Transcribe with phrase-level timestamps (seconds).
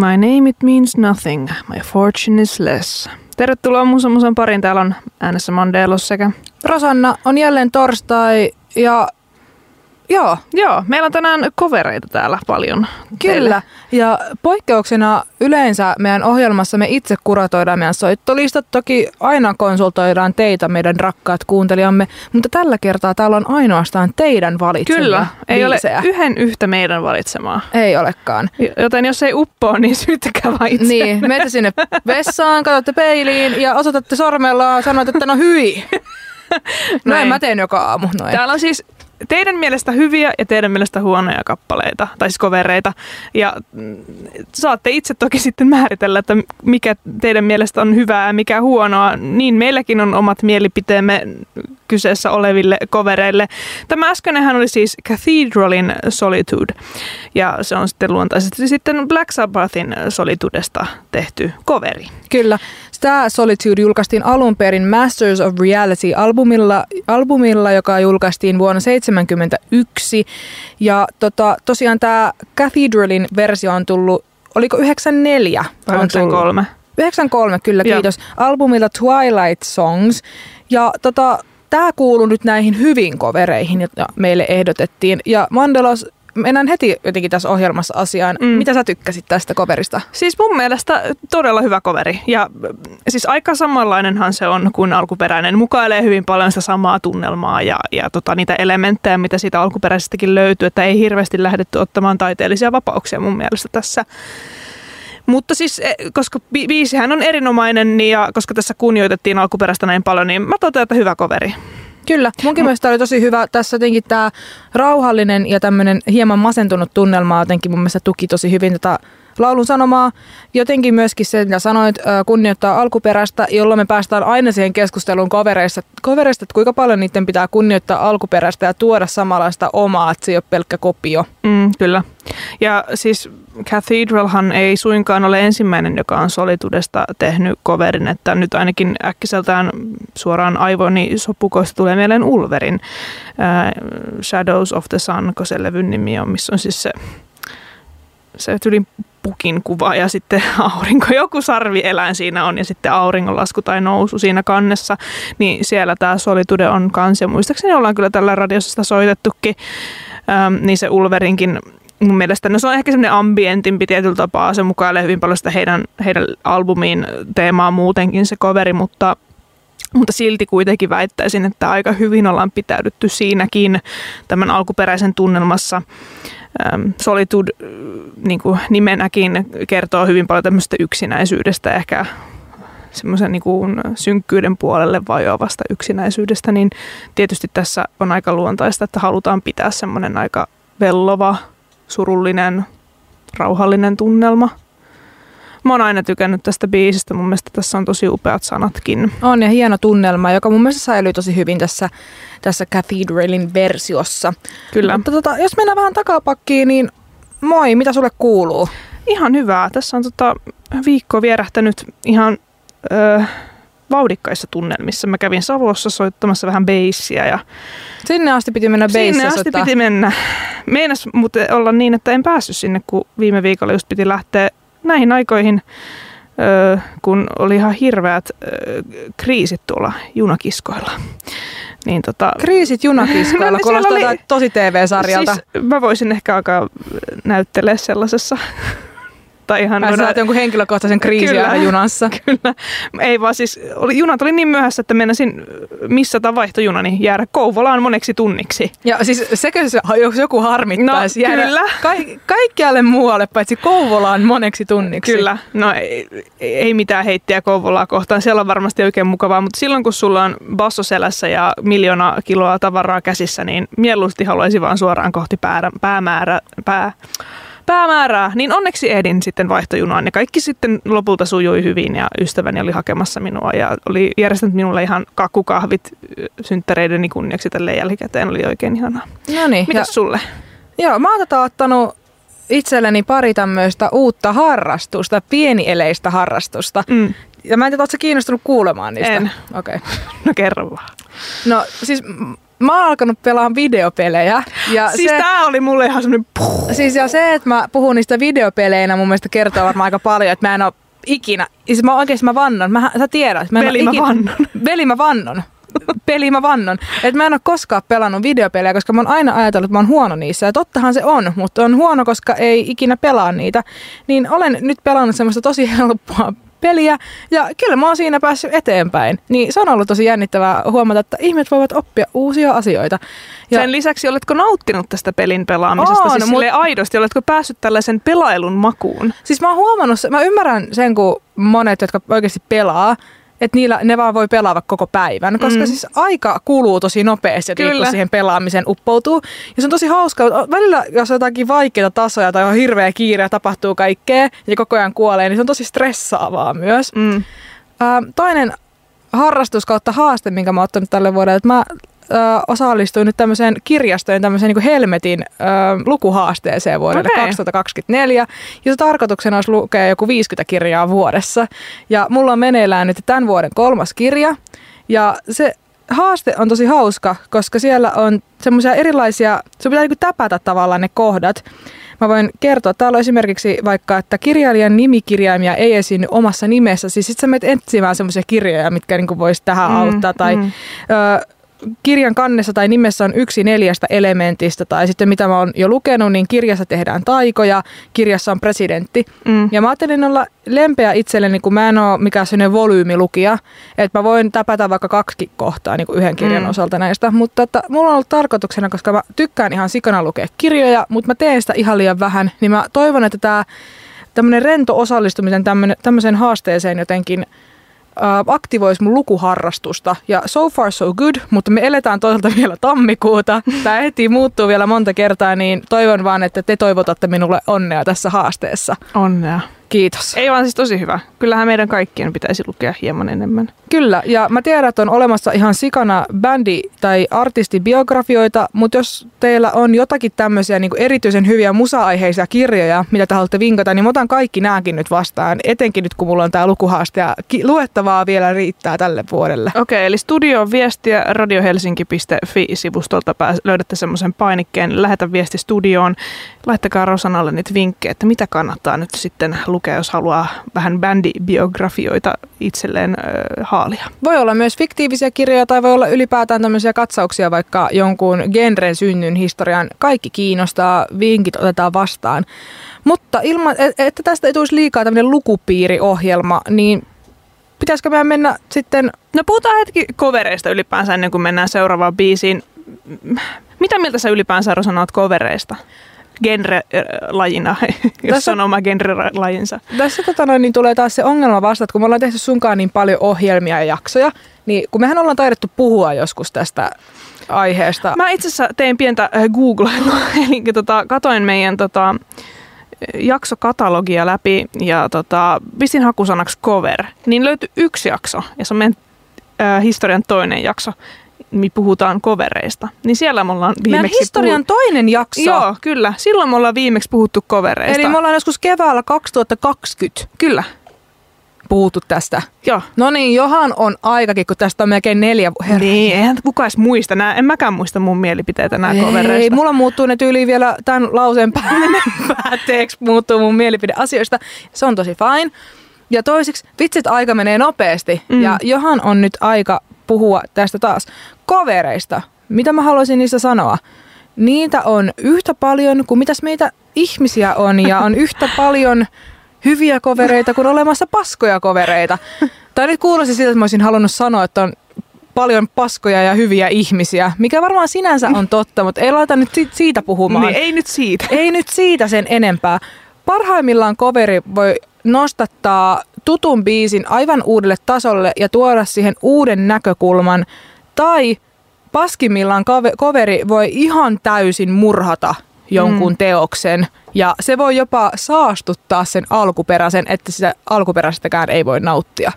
[0.00, 3.08] My name it means nothing, my fortune is less.
[3.36, 4.60] Tervetuloa Musa Musan parin.
[4.60, 6.30] Täällä on äänessä Mandelos sekä...
[6.64, 9.08] Rosanna, on jälleen torstai ja
[10.10, 10.36] Joo.
[10.54, 12.86] Joo, meillä on tänään kovereita täällä paljon.
[13.22, 13.34] Kyllä.
[13.34, 13.62] Teille.
[13.92, 18.66] Ja poikkeuksena yleensä meidän ohjelmassa me itse kuratoidaan meidän soittolistat.
[18.70, 25.02] Toki aina konsultoidaan teitä, meidän rakkaat kuuntelijamme, mutta tällä kertaa täällä on ainoastaan teidän valitsemia
[25.02, 25.98] Kyllä, ei biisejä.
[25.98, 27.60] ole yhden yhtä meidän valitsemaa.
[27.74, 28.50] Ei olekaan.
[28.76, 30.86] Joten jos ei uppoa, niin syyttäkää vaan itse.
[30.86, 31.72] Niin, meitä sinne
[32.06, 35.84] vessaan, katsotte peiliin ja osoitatte sormella, sanoit, että no hyi.
[37.04, 38.32] No en mä teen joka aamu noin.
[38.32, 38.84] Täällä on siis
[39.28, 42.92] teidän mielestä hyviä ja teidän mielestä huonoja kappaleita, tai siis kovereita.
[43.34, 43.96] Ja mm,
[44.54, 49.16] saatte itse toki sitten määritellä, että mikä teidän mielestä on hyvää ja mikä huonoa.
[49.16, 51.22] Niin meilläkin on omat mielipiteemme
[51.88, 53.48] kyseessä oleville kovereille.
[53.88, 56.74] Tämä äskeinenhän oli siis Cathedralin Solitude,
[57.34, 62.06] ja se on sitten luontaisesti sitten Black Sabbathin Solitudesta tehty coveri.
[62.30, 62.58] Kyllä.
[63.00, 70.24] Tämä Solitude julkaistiin alun perin Masters of Reality-albumilla, albumilla, joka julkaistiin vuonna 1971.
[70.80, 75.64] Ja tota, tosiaan tämä Cathedralin versio on tullut, oliko 94?
[75.88, 76.66] 93.
[76.98, 78.16] 93, kyllä, kiitos.
[78.16, 78.24] Ja.
[78.36, 80.22] Albumilla Twilight Songs.
[80.70, 81.38] Ja tota,
[81.70, 85.20] tämä kuuluu nyt näihin hyvin kovereihin, joita meille ehdotettiin.
[85.26, 88.36] Ja Mandelos mennään heti jotenkin tässä ohjelmassa asiaan.
[88.40, 88.46] Mm.
[88.46, 90.00] Mitä sä tykkäsit tästä coverista?
[90.12, 92.20] Siis mun mielestä todella hyvä coveri.
[92.26, 92.50] Ja
[93.08, 95.58] siis aika samanlainenhan se on kuin alkuperäinen.
[95.58, 100.66] Mukailee hyvin paljon sitä samaa tunnelmaa ja, ja tota, niitä elementtejä, mitä siitä alkuperäisestäkin löytyy.
[100.66, 104.04] Että ei hirveästi lähdetty ottamaan taiteellisia vapauksia mun mielestä tässä.
[105.26, 110.26] Mutta siis, e, koska biisihän on erinomainen niin ja koska tässä kunnioitettiin alkuperäistä näin paljon,
[110.26, 111.54] niin mä totean, että hyvä coveri.
[112.10, 113.46] Kyllä, munkin mielestä oli tosi hyvä.
[113.52, 114.30] Tässä jotenkin tämä
[114.74, 118.98] rauhallinen ja tämmöinen hieman masentunut tunnelma jotenkin mun mielestä tuki tosi hyvin tätä
[119.40, 120.12] laulun sanomaa.
[120.54, 126.44] Jotenkin myöskin se, mitä sanoit, kunnioittaa alkuperäistä, jolloin me päästään aina siihen keskusteluun covereista, covereista
[126.44, 130.44] että kuinka paljon niiden pitää kunnioittaa alkuperäistä ja tuoda samanlaista omaa, että se ei ole
[130.50, 131.24] pelkkä kopio.
[131.42, 132.02] Mm, kyllä.
[132.60, 133.30] Ja siis
[133.64, 139.70] Cathedralhan ei suinkaan ole ensimmäinen, joka on Solitudesta tehnyt coverin, että nyt ainakin äkkiseltään
[140.14, 146.18] suoraan aivoni sopukoista tulee mieleen Ulverin uh, Shadows of the Sun, kun se levyn nimi
[146.18, 146.90] on, missä on siis se
[148.36, 148.82] se tyyli
[149.22, 150.42] pukin kuva ja sitten
[150.74, 154.96] aurinko, joku sarvieläin siinä on ja sitten auringonlasku tai nousu siinä kannessa,
[155.38, 159.54] niin siellä tämä Solitude on kans ja muistaakseni ollaan kyllä tällä radiossa soitettukin,
[160.30, 161.58] ähm, niin se Ulverinkin
[162.00, 165.50] mun mielestä, no se on ehkä semmoinen ambientimpi tietyllä tapaa, se mukailee hyvin paljon sitä
[165.50, 169.16] heidän, heidän albumiin teemaa muutenkin se coveri, mutta
[169.94, 173.80] mutta silti kuitenkin väittäisin, että aika hyvin ollaan pitäydytty siinäkin
[174.28, 175.82] tämän alkuperäisen tunnelmassa.
[177.00, 177.52] Solitude
[178.16, 182.06] niin kuin nimenäkin kertoo hyvin paljon tämmöistä yksinäisyydestä, ehkä
[182.90, 183.42] semmoisen niin
[183.94, 186.70] synkkyyden puolelle vajoavasta yksinäisyydestä, niin
[187.14, 190.48] tietysti tässä on aika luontaista, että halutaan pitää semmoinen aika
[190.80, 191.36] vellova,
[191.88, 192.64] surullinen,
[193.38, 194.48] rauhallinen tunnelma–
[195.64, 197.14] Mä oon aina tykännyt tästä biisistä.
[197.14, 199.12] Mun mielestä tässä on tosi upeat sanatkin.
[199.22, 201.88] On ja hieno tunnelma, joka mun mielestä säilyy tosi hyvin tässä,
[202.42, 204.32] tässä Cathedralin versiossa.
[204.72, 204.98] Kyllä.
[204.98, 206.88] Mutta tota, jos mennään vähän takapakkiin, niin
[207.40, 208.68] moi, mitä sulle kuuluu?
[209.06, 209.70] Ihan hyvää.
[209.72, 210.34] Tässä on tota,
[210.84, 212.38] viikko vierähtänyt ihan...
[212.92, 213.20] Öö,
[213.90, 215.06] vauhdikkaissa tunnelmissa.
[215.06, 217.26] Mä kävin Savossa soittamassa vähän beissiä.
[217.26, 217.38] Ja
[218.04, 219.64] sinne asti piti mennä beissiä Sinne asti soittaa.
[219.64, 220.12] piti mennä.
[220.66, 224.48] Meinas mutta olla niin, että en päässyt sinne, kun viime viikolla just piti lähteä
[224.82, 225.62] näihin aikoihin,
[227.02, 228.30] kun oli ihan hirveät
[229.16, 230.90] kriisit tuolla junakiskoilla.
[231.86, 235.34] Niin tota, Kriisit junakiskoilla, no, niin kuulostaa oli, tosi TV-sarjalta.
[235.34, 236.68] Siis mä voisin ehkä alkaa
[237.24, 238.38] näyttelee sellaisessa
[239.50, 239.84] tai ihan...
[239.84, 240.12] Ai noina...
[240.16, 242.10] jonkun henkilökohtaisen kriisin kyllä, junassa.
[242.26, 242.54] Kyllä.
[243.00, 245.42] Ei vaan siis, oli, junat oli niin myöhässä, että meinasin
[245.88, 248.72] missata vaihtojunani jäädä Kouvolaan moneksi tunniksi.
[248.84, 251.62] Ja siis sekö se, jos joku harmittaisi no, jäädä kyllä.
[251.82, 255.12] Ka- kaikkialle muualle paitsi Kouvolaan moneksi tunniksi.
[255.12, 255.38] Kyllä.
[255.52, 256.08] No ei,
[256.40, 258.22] ei mitään heittiä Kouvolaa kohtaan.
[258.22, 262.58] Siellä on varmasti oikein mukavaa, mutta silloin kun sulla on basso selässä ja miljoona kiloa
[262.58, 266.92] tavaraa käsissä, niin mieluusti haluaisin vaan suoraan kohti pää, päämäärä, pää,
[267.70, 272.72] päämäärää, niin onneksi ehdin sitten vaihtojunaan ja kaikki sitten lopulta sujui hyvin ja ystäväni oli
[272.72, 275.98] hakemassa minua ja oli järjestänyt minulle ihan kakkukahvit
[276.40, 279.06] synttäreideni kunniaksi tälle jälkikäteen, oli oikein ihanaa.
[279.34, 279.64] No niin.
[279.68, 280.20] Mitäs ja, sulle?
[280.78, 281.96] Joo, mä oon tota ottanut
[282.48, 286.84] itselleni pari tämmöistä uutta harrastusta, pienieleistä harrastusta.
[286.90, 287.14] Mm.
[287.44, 289.12] Ja mä en tiedä, ootko kiinnostunut kuulemaan niistä?
[289.12, 289.30] En.
[289.54, 289.74] Okei.
[289.74, 289.88] Okay.
[290.24, 290.88] No kerro vaan.
[291.46, 292.02] No siis
[292.60, 294.42] mä oon alkanut pelaamaan videopelejä.
[294.72, 296.26] Ja siis se, tää oli mulle ihan semmonen.
[296.72, 300.48] Siis ja se, että mä puhun niistä videopeleinä mun mielestä kertoo varmaan aika paljon, että
[300.48, 300.72] mä en oo
[301.06, 303.50] ikinä, siis mä oikeesti mä vannon, mä, sä tiedät.
[303.50, 304.36] Mä en Veli, mä ikinä, vannon.
[304.64, 305.42] Veli mä vannon.
[306.06, 306.78] Peli mä vannon.
[307.04, 309.88] Että mä en ole koskaan pelannut videopelejä, koska mä oon aina ajatellut, että mä oon
[309.88, 310.46] huono niissä.
[310.46, 313.64] Ja tottahan se on, mutta on huono, koska ei ikinä pelaa niitä.
[314.06, 316.98] Niin olen nyt pelannut semmoista tosi helppoa peliä
[317.30, 319.18] ja kyllä mä oon siinä päässyt eteenpäin.
[319.28, 322.98] Niin se on ollut tosi jännittävää huomata, että ihmiset voivat oppia uusia asioita.
[323.50, 326.02] Ja Sen lisäksi oletko nauttinut tästä pelin pelaamisesta?
[326.02, 329.14] On, siis mut- aidosti, oletko päässyt tällaisen pelailun makuun?
[329.24, 332.96] Siis mä oon huomannut, mä ymmärrän sen, kun monet, jotka oikeasti pelaa,
[333.40, 335.66] että niillä, ne vaan voi pelaa vaikka koko päivän, koska Mm.
[335.66, 339.20] siis aika kuluu tosi nopeasti, että kun siihen pelaamiseen uppoutuu.
[339.56, 340.28] Ja se on tosi hauskaa.
[340.50, 344.76] Välillä, jos on jotakin vaikeita tasoja tai on hirveä kiire ja tapahtuu kaikkea ja koko
[344.76, 346.92] ajan kuolee, niin se on tosi stressaavaa myös.
[346.94, 347.24] Mm.
[347.80, 348.52] Ää, toinen
[349.12, 351.62] harrastus kautta haaste, minkä mä oon ottanut tälle vuodelle, että mä
[352.48, 357.24] osallistuin nyt tämmöiseen kirjastojen tämmöiseen niin Helmetin ää, lukuhaasteeseen vuodelle Okei.
[357.24, 358.26] 2024.
[358.64, 361.46] Ja se tarkoituksena olisi lukea joku 50 kirjaa vuodessa.
[361.90, 364.36] Ja mulla on meneillään nyt tämän vuoden kolmas kirja.
[364.88, 365.54] Ja se
[365.90, 370.88] haaste on tosi hauska, koska siellä on semmoisia erilaisia, se pitää niinku täpätä tavallaan ne
[370.94, 371.44] kohdat.
[372.00, 376.88] Mä voin kertoa, täällä on esimerkiksi vaikka, että kirjailijan nimikirjaimia ei esiinny omassa nimessä.
[376.88, 380.14] Siis sit sä menet etsimään semmoisia kirjoja, mitkä niinku vois tähän Mm, auttaa.
[380.14, 380.42] Tai mm.
[380.42, 381.26] ö,
[381.82, 384.64] kirjan kannessa tai nimessä on yksi neljästä elementistä.
[384.64, 387.62] Tai sitten mitä mä oon jo lukenut, niin kirjassa tehdään taikoja,
[387.92, 389.04] kirjassa on presidentti.
[389.24, 389.48] Mm.
[389.52, 393.38] Ja mä ajattelin olla lempeä itselleni, kun mä en ole mikään sellainen volyymilukija,
[393.78, 396.48] että mä voin täpätä vaikka kaksi kohtaa niin kuin yhden kirjan Mm.
[396.48, 397.10] osalta näistä.
[397.10, 401.14] Mutta että mulla on ollut tarkoituksena, koska mä tykkään ihan sikana lukea kirjoja, mutta mä
[401.14, 403.44] teen sitä ihan liian vähän, niin mä toivon, että tämä
[404.14, 407.26] tämmöinen rento osallistumisen tämmönen- tämmöiseen haasteeseen jotenkin
[408.26, 409.96] aktivoisi mun lukuharrastusta.
[410.08, 413.42] Ja so far so good, mutta me eletään toisaalta vielä tammikuuta.
[413.64, 418.10] Tämä heti muuttuu vielä monta kertaa, niin toivon vaan, että te toivotatte minulle onnea tässä
[418.10, 418.76] haasteessa.
[418.94, 419.40] Onnea.
[419.70, 420.14] Kiitos.
[420.16, 420.98] Ei vaan siis tosi hyvä.
[421.18, 423.52] Kyllähän meidän kaikkien pitäisi lukea hieman enemmän.
[423.70, 429.50] Kyllä, ja mä tiedän, että on olemassa ihan sikana bändi- tai artistibiografioita, mutta jos teillä
[429.50, 434.08] on jotakin tämmöisiä niin erityisen hyviä musa-aiheisia kirjoja, mitä te haluatte vinkata, niin mä otan
[434.08, 438.32] kaikki nääkin nyt vastaan, etenkin nyt kun mulla on tää lukuhaaste ja ki- luettavaa vielä
[438.32, 439.52] riittää tälle vuodelle.
[439.54, 445.96] Okei, eli studio viestiä radiohelsinki.fi-sivustolta pääs, löydätte semmoisen painikkeen, lähetä viesti studioon.
[446.46, 452.90] Laittakaa Rosanalle nyt vinkkejä, että mitä kannattaa nyt sitten lukea, jos haluaa vähän bändibiografioita itselleen
[452.90, 453.84] äh, haalia.
[454.04, 459.14] Voi olla myös fiktiivisiä kirjoja tai voi olla ylipäätään tämmöisiä katsauksia vaikka jonkun genren synnyn
[459.14, 459.70] historian.
[459.78, 462.24] Kaikki kiinnostaa, vinkit otetaan vastaan.
[462.84, 466.86] Mutta ilman, et- että tästä ei tulisi liikaa tämmöinen lukupiiriohjelma, niin
[467.58, 472.42] pitäisikö meidän mennä sitten No puhutaan hetki kovereista ylipäänsä ennen kuin mennään seuraavaan biisiin.
[473.58, 475.56] Mitä mieltä sä ylipäänsä Rosana oot kovereista?
[476.24, 477.56] Genre-lajina,
[478.02, 479.60] jos Tässä- on oma genre-lajinsa.
[479.78, 482.58] Tässä tota noin, niin tulee taas se ongelma vasta, että kun me ollaan tehty sunkaan
[482.58, 484.12] niin paljon ohjelmia ja jaksoja,
[484.46, 486.70] niin kun mehän ollaan taidettu puhua joskus tästä
[487.28, 487.94] aiheesta.
[487.96, 489.96] Mä itse asiassa tein pientä äh, googlailua,
[490.28, 491.94] eli tota, katoin meidän tota,
[492.94, 498.76] jaksokatalogia läpi ja tota, pistin hakusanaksi cover, niin löytyi yksi jakso, ja se on meidän
[499.40, 500.72] äh, historian toinen jakso,
[501.30, 502.68] me puhutaan kovereista.
[502.84, 505.20] Niin siellä me ollaan Meidän viimeksi historian toinen jakso.
[505.20, 505.94] Joo, kyllä.
[505.96, 507.80] Silloin me ollaan viimeksi puhuttu kovereista.
[507.82, 510.42] Eli me ollaan joskus keväällä 2020 Kyllä,
[511.48, 512.22] puhuttu tästä.
[512.46, 512.62] joo.
[512.76, 515.58] No niin, johan on aikakin, kun tästä on melkein neljä vuotta.
[515.64, 516.94] Niin, eihän kukaan edes muista.
[516.94, 519.34] Nää, en mäkään muista mun mielipiteitä nää Ei, kovereista.
[519.36, 521.52] mulla muuttuu ne tyyliin vielä tämän lauseen pää-
[522.22, 524.18] päätteeksi muuttuu mun mielipide asioista.
[524.52, 525.30] Se on tosi fine.
[525.92, 528.02] Ja toiseksi, vitsit aika menee nopeasti.
[528.08, 528.22] Mm.
[528.22, 529.60] Ja johan on nyt aika
[529.90, 530.86] puhua tästä taas.
[531.26, 532.02] Kovereista.
[532.28, 533.58] Mitä mä haluaisin niistä sanoa?
[534.16, 537.60] Niitä on yhtä paljon kuin mitäs meitä ihmisiä on.
[537.60, 538.86] Ja on yhtä paljon
[539.44, 541.98] hyviä kovereita kuin olemassa paskoja kovereita.
[542.54, 544.52] Tai nyt kuulosti siltä, että mä olisin halunnut sanoa, että on
[545.14, 549.48] paljon paskoja ja hyviä ihmisiä, mikä varmaan sinänsä on totta, mutta ei laita nyt si-
[549.52, 550.26] siitä puhumaan.
[550.26, 551.06] Niin, ei nyt siitä.
[551.10, 552.58] Ei nyt siitä sen enempää.
[553.06, 554.54] Parhaimmillaan coveri voi
[554.84, 560.26] nostattaa tutun biisin aivan uudelle tasolle ja tuoda siihen uuden näkökulman.
[560.74, 561.16] Tai
[561.72, 562.44] paskimmillaan
[562.78, 565.14] coveri voi ihan täysin murhata
[565.50, 565.96] jonkun Mm.
[565.96, 566.66] teoksen.
[566.94, 572.12] Ja se voi jopa saastuttaa sen alkuperäisen, että sitä alkuperäistäkään ei voi nauttia.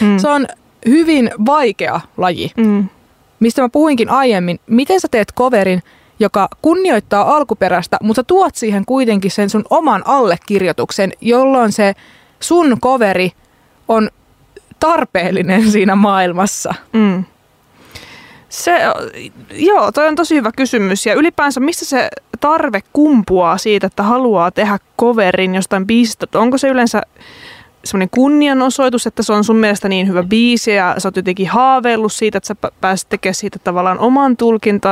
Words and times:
Mm. 0.00 0.18
Se 0.18 0.28
on 0.28 0.46
hyvin 0.86 1.30
vaikea 1.46 2.00
laji 2.16 2.52
Mm. 2.56 2.88
mistä 3.40 3.62
mä 3.62 3.68
puhuinkin 3.68 4.08
aiemmin, 4.10 4.60
miten 4.66 5.00
sä 5.00 5.08
teet 5.10 5.32
coverin, 5.34 5.82
joka 6.20 6.48
kunnioittaa 6.62 7.36
alkuperäistä, 7.36 7.96
mutta 8.02 8.24
tuot 8.24 8.54
siihen 8.54 8.84
kuitenkin 8.84 9.30
sen 9.30 9.50
sun 9.50 9.64
oman 9.70 10.02
allekirjoituksen, 10.06 11.12
jolloin 11.20 11.72
se 11.72 11.94
sun 12.40 12.80
coveri 12.80 13.32
on 13.88 14.10
tarpeellinen 14.80 15.70
siinä 15.72 15.96
maailmassa. 15.96 16.74
Mm. 16.92 17.24
Se, 18.48 18.80
joo, 19.50 19.92
toi 19.92 20.08
on 20.08 20.16
tosi 20.16 20.34
hyvä 20.34 20.50
kysymys. 20.56 21.06
Ja 21.06 21.14
ylipäänsä, 21.14 21.60
mistä 21.60 21.84
se 21.84 22.08
tarve 22.40 22.80
kumpuaa 22.92 23.58
siitä, 23.58 23.86
että 23.86 24.02
haluaa 24.02 24.50
tehdä 24.50 24.78
coverin 25.00 25.54
jostain 25.54 25.86
biisistä? 25.86 26.26
Onko 26.34 26.58
se 26.58 26.68
yleensä 26.68 27.02
semmoinen 27.84 28.10
kunnianosoitus, 28.10 29.06
että 29.06 29.22
se 29.22 29.32
on 29.32 29.44
sun 29.44 29.56
mielestä 29.56 29.88
niin 29.88 30.08
hyvä 30.08 30.22
biisi 30.22 30.70
ja 30.70 30.94
sä 30.98 31.08
oot 31.08 31.16
jotenkin 31.16 31.48
haaveillut 31.48 32.12
siitä, 32.12 32.38
että 32.38 32.48
sä 32.48 32.56
pääset 32.80 33.08
tekemään 33.08 33.34
siitä 33.34 33.58
tavallaan 33.58 33.98
oman 33.98 34.36
tulkinta, 34.36 34.88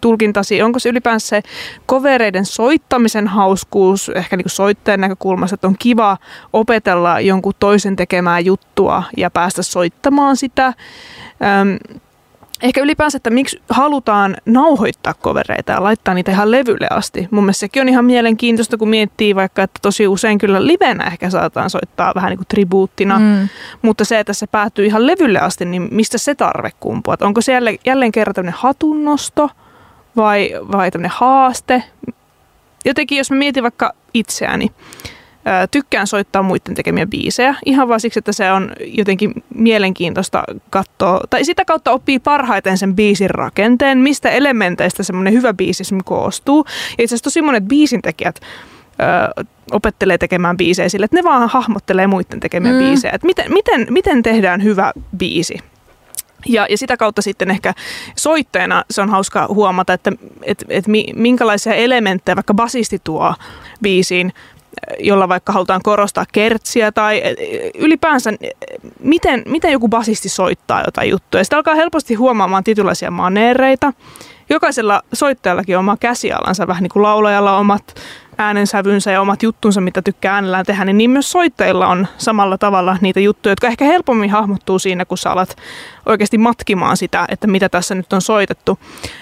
tulkintasi. 0.00 0.62
Onko 0.62 0.78
se 0.78 0.88
ylipäänsä 0.88 1.26
se 1.26 1.42
kovereiden 1.86 2.44
soittamisen 2.46 3.26
hauskuus, 3.26 4.08
ehkä 4.08 4.36
niin 4.36 4.44
kuin 4.44 4.50
soittajan 4.50 5.00
näkökulmasta, 5.00 5.54
että 5.54 5.66
on 5.66 5.76
kiva 5.78 6.18
opetella 6.52 7.20
jonkun 7.20 7.52
toisen 7.58 7.96
tekemää 7.96 8.40
juttua 8.40 9.02
ja 9.16 9.30
päästä 9.30 9.62
soittamaan 9.62 10.36
sitä. 10.36 10.66
Öm, 10.66 11.98
ehkä 12.62 12.80
ylipäänsä, 12.80 13.16
että 13.16 13.30
miksi 13.30 13.62
halutaan 13.68 14.36
nauhoittaa 14.46 15.14
kovereita 15.14 15.72
ja 15.72 15.82
laittaa 15.82 16.14
niitä 16.14 16.32
ihan 16.32 16.50
levylle 16.50 16.86
asti. 16.90 17.28
Mun 17.30 17.44
mielestä 17.44 17.60
sekin 17.60 17.80
on 17.80 17.88
ihan 17.88 18.04
mielenkiintoista, 18.04 18.76
kun 18.76 18.88
miettii 18.88 19.34
vaikka, 19.34 19.62
että 19.62 19.78
tosi 19.82 20.08
usein 20.08 20.38
kyllä 20.38 20.66
livenä 20.66 21.04
ehkä 21.04 21.30
saataan 21.30 21.70
soittaa 21.70 22.12
vähän 22.14 22.30
niin 22.30 22.38
kuin 22.38 22.46
tribuuttina, 22.46 23.18
mm. 23.18 23.48
mutta 23.82 24.04
se, 24.04 24.18
että 24.18 24.32
se 24.32 24.46
päättyy 24.46 24.86
ihan 24.86 25.06
levylle 25.06 25.40
asti, 25.40 25.64
niin 25.64 25.88
mistä 25.90 26.18
se 26.18 26.34
tarve 26.34 26.70
kumpuaa? 26.80 27.16
Onko 27.20 27.40
se 27.40 27.52
jälleen, 27.52 27.78
jälleen 27.86 28.12
kerran 28.12 28.34
tämmöinen 28.34 28.60
hatunnosto 28.60 29.50
vai, 30.16 30.50
vai 30.72 30.90
tämmöinen 30.90 31.12
haaste? 31.14 31.82
Jotenkin, 32.84 33.18
jos 33.18 33.30
mä 33.30 33.36
mietin 33.36 33.62
vaikka 33.62 33.92
itseäni, 34.14 34.72
tykkään 35.70 36.06
soittaa 36.06 36.42
muiden 36.42 36.74
tekemiä 36.74 37.06
biisejä 37.06 37.54
ihan 37.64 37.88
vaan 37.88 38.00
siksi, 38.00 38.18
että 38.18 38.32
se 38.32 38.52
on 38.52 38.72
jotenkin 38.84 39.32
mielenkiintoista 39.54 40.44
katsoa, 40.70 41.20
tai 41.30 41.44
sitä 41.44 41.64
kautta 41.64 41.92
oppii 41.92 42.18
parhaiten 42.18 42.78
sen 42.78 42.96
biisin 42.96 43.30
rakenteen, 43.30 43.98
mistä 43.98 44.30
elementeistä 44.30 45.02
semmoinen 45.02 45.32
hyvä 45.32 45.54
biisi 45.54 45.84
koostuu. 46.04 46.64
Ja 46.68 47.04
itse 47.04 47.04
asiassa 47.04 47.24
tosi 47.24 47.42
monet 47.42 47.64
biisintekijät 47.64 48.40
ö, 48.40 49.44
opettelee 49.72 50.18
tekemään 50.18 50.56
biisejä 50.56 50.88
sille, 50.88 51.04
että 51.04 51.16
ne 51.16 51.24
vaan 51.24 51.48
hahmottelee 51.48 52.06
muiden 52.06 52.40
tekemiä 52.40 52.72
mm. 52.72 52.78
biisejä, 52.78 53.12
että 53.14 53.26
miten, 53.26 53.52
miten, 53.52 53.86
miten 53.90 54.22
tehdään 54.22 54.62
hyvä 54.62 54.92
biisi. 55.16 55.58
Ja, 56.48 56.66
ja 56.70 56.78
sitä 56.78 56.96
kautta 56.96 57.22
sitten 57.22 57.50
ehkä 57.50 57.74
soittajana 58.16 58.84
se 58.90 59.02
on 59.02 59.10
hauska 59.10 59.46
huomata, 59.48 59.92
että 59.92 60.12
et, 60.42 60.64
et 60.68 60.84
minkälaisia 61.14 61.74
elementtejä 61.74 62.36
vaikka 62.36 62.54
basisti 62.54 63.00
tuo 63.04 63.34
biisiin, 63.82 64.32
jolla 64.98 65.28
vaikka 65.28 65.52
halutaan 65.52 65.80
korostaa 65.84 66.24
kertsiä 66.32 66.92
tai 66.92 67.20
e, 67.24 67.34
ylipäänsä 67.78 68.32
miten, 69.00 69.42
miten 69.46 69.72
joku 69.72 69.88
basisti 69.88 70.28
soittaa 70.28 70.82
jotain 70.86 71.10
juttuja. 71.10 71.44
Sitä 71.44 71.56
alkaa 71.56 71.74
helposti 71.74 72.14
huomaamaan 72.14 72.64
tietynlaisia 72.64 73.10
maneereita. 73.10 73.92
Jokaisella 74.50 75.02
soittajallakin 75.12 75.76
on 75.76 75.80
oma 75.80 75.96
käsialansa, 75.96 76.66
vähän 76.66 76.82
niin 76.82 76.90
kuin 76.92 77.02
laulajalla 77.02 77.56
omat 77.56 77.94
äänensävynsä 78.38 79.10
ja 79.10 79.20
omat 79.20 79.42
juttunsa, 79.42 79.80
mitä 79.80 80.02
tykkää 80.02 80.34
äänellään 80.34 80.66
tehdä, 80.66 80.84
niin, 80.84 80.98
niin 80.98 81.10
myös 81.10 81.30
soittajilla 81.30 81.86
on 81.86 82.06
samalla 82.18 82.58
tavalla 82.58 82.98
niitä 83.00 83.20
juttuja, 83.20 83.52
jotka 83.52 83.66
ehkä 83.66 83.84
helpommin 83.84 84.30
hahmottuu 84.30 84.78
siinä, 84.78 85.04
kun 85.04 85.18
sä 85.18 85.30
alat 85.30 85.56
oikeasti 86.06 86.38
matkimaan 86.38 86.96
sitä, 86.96 87.26
että 87.28 87.46
mitä 87.46 87.68
tässä 87.68 87.94
nyt 87.94 88.12
on 88.12 88.22
soitettu. 88.22 88.78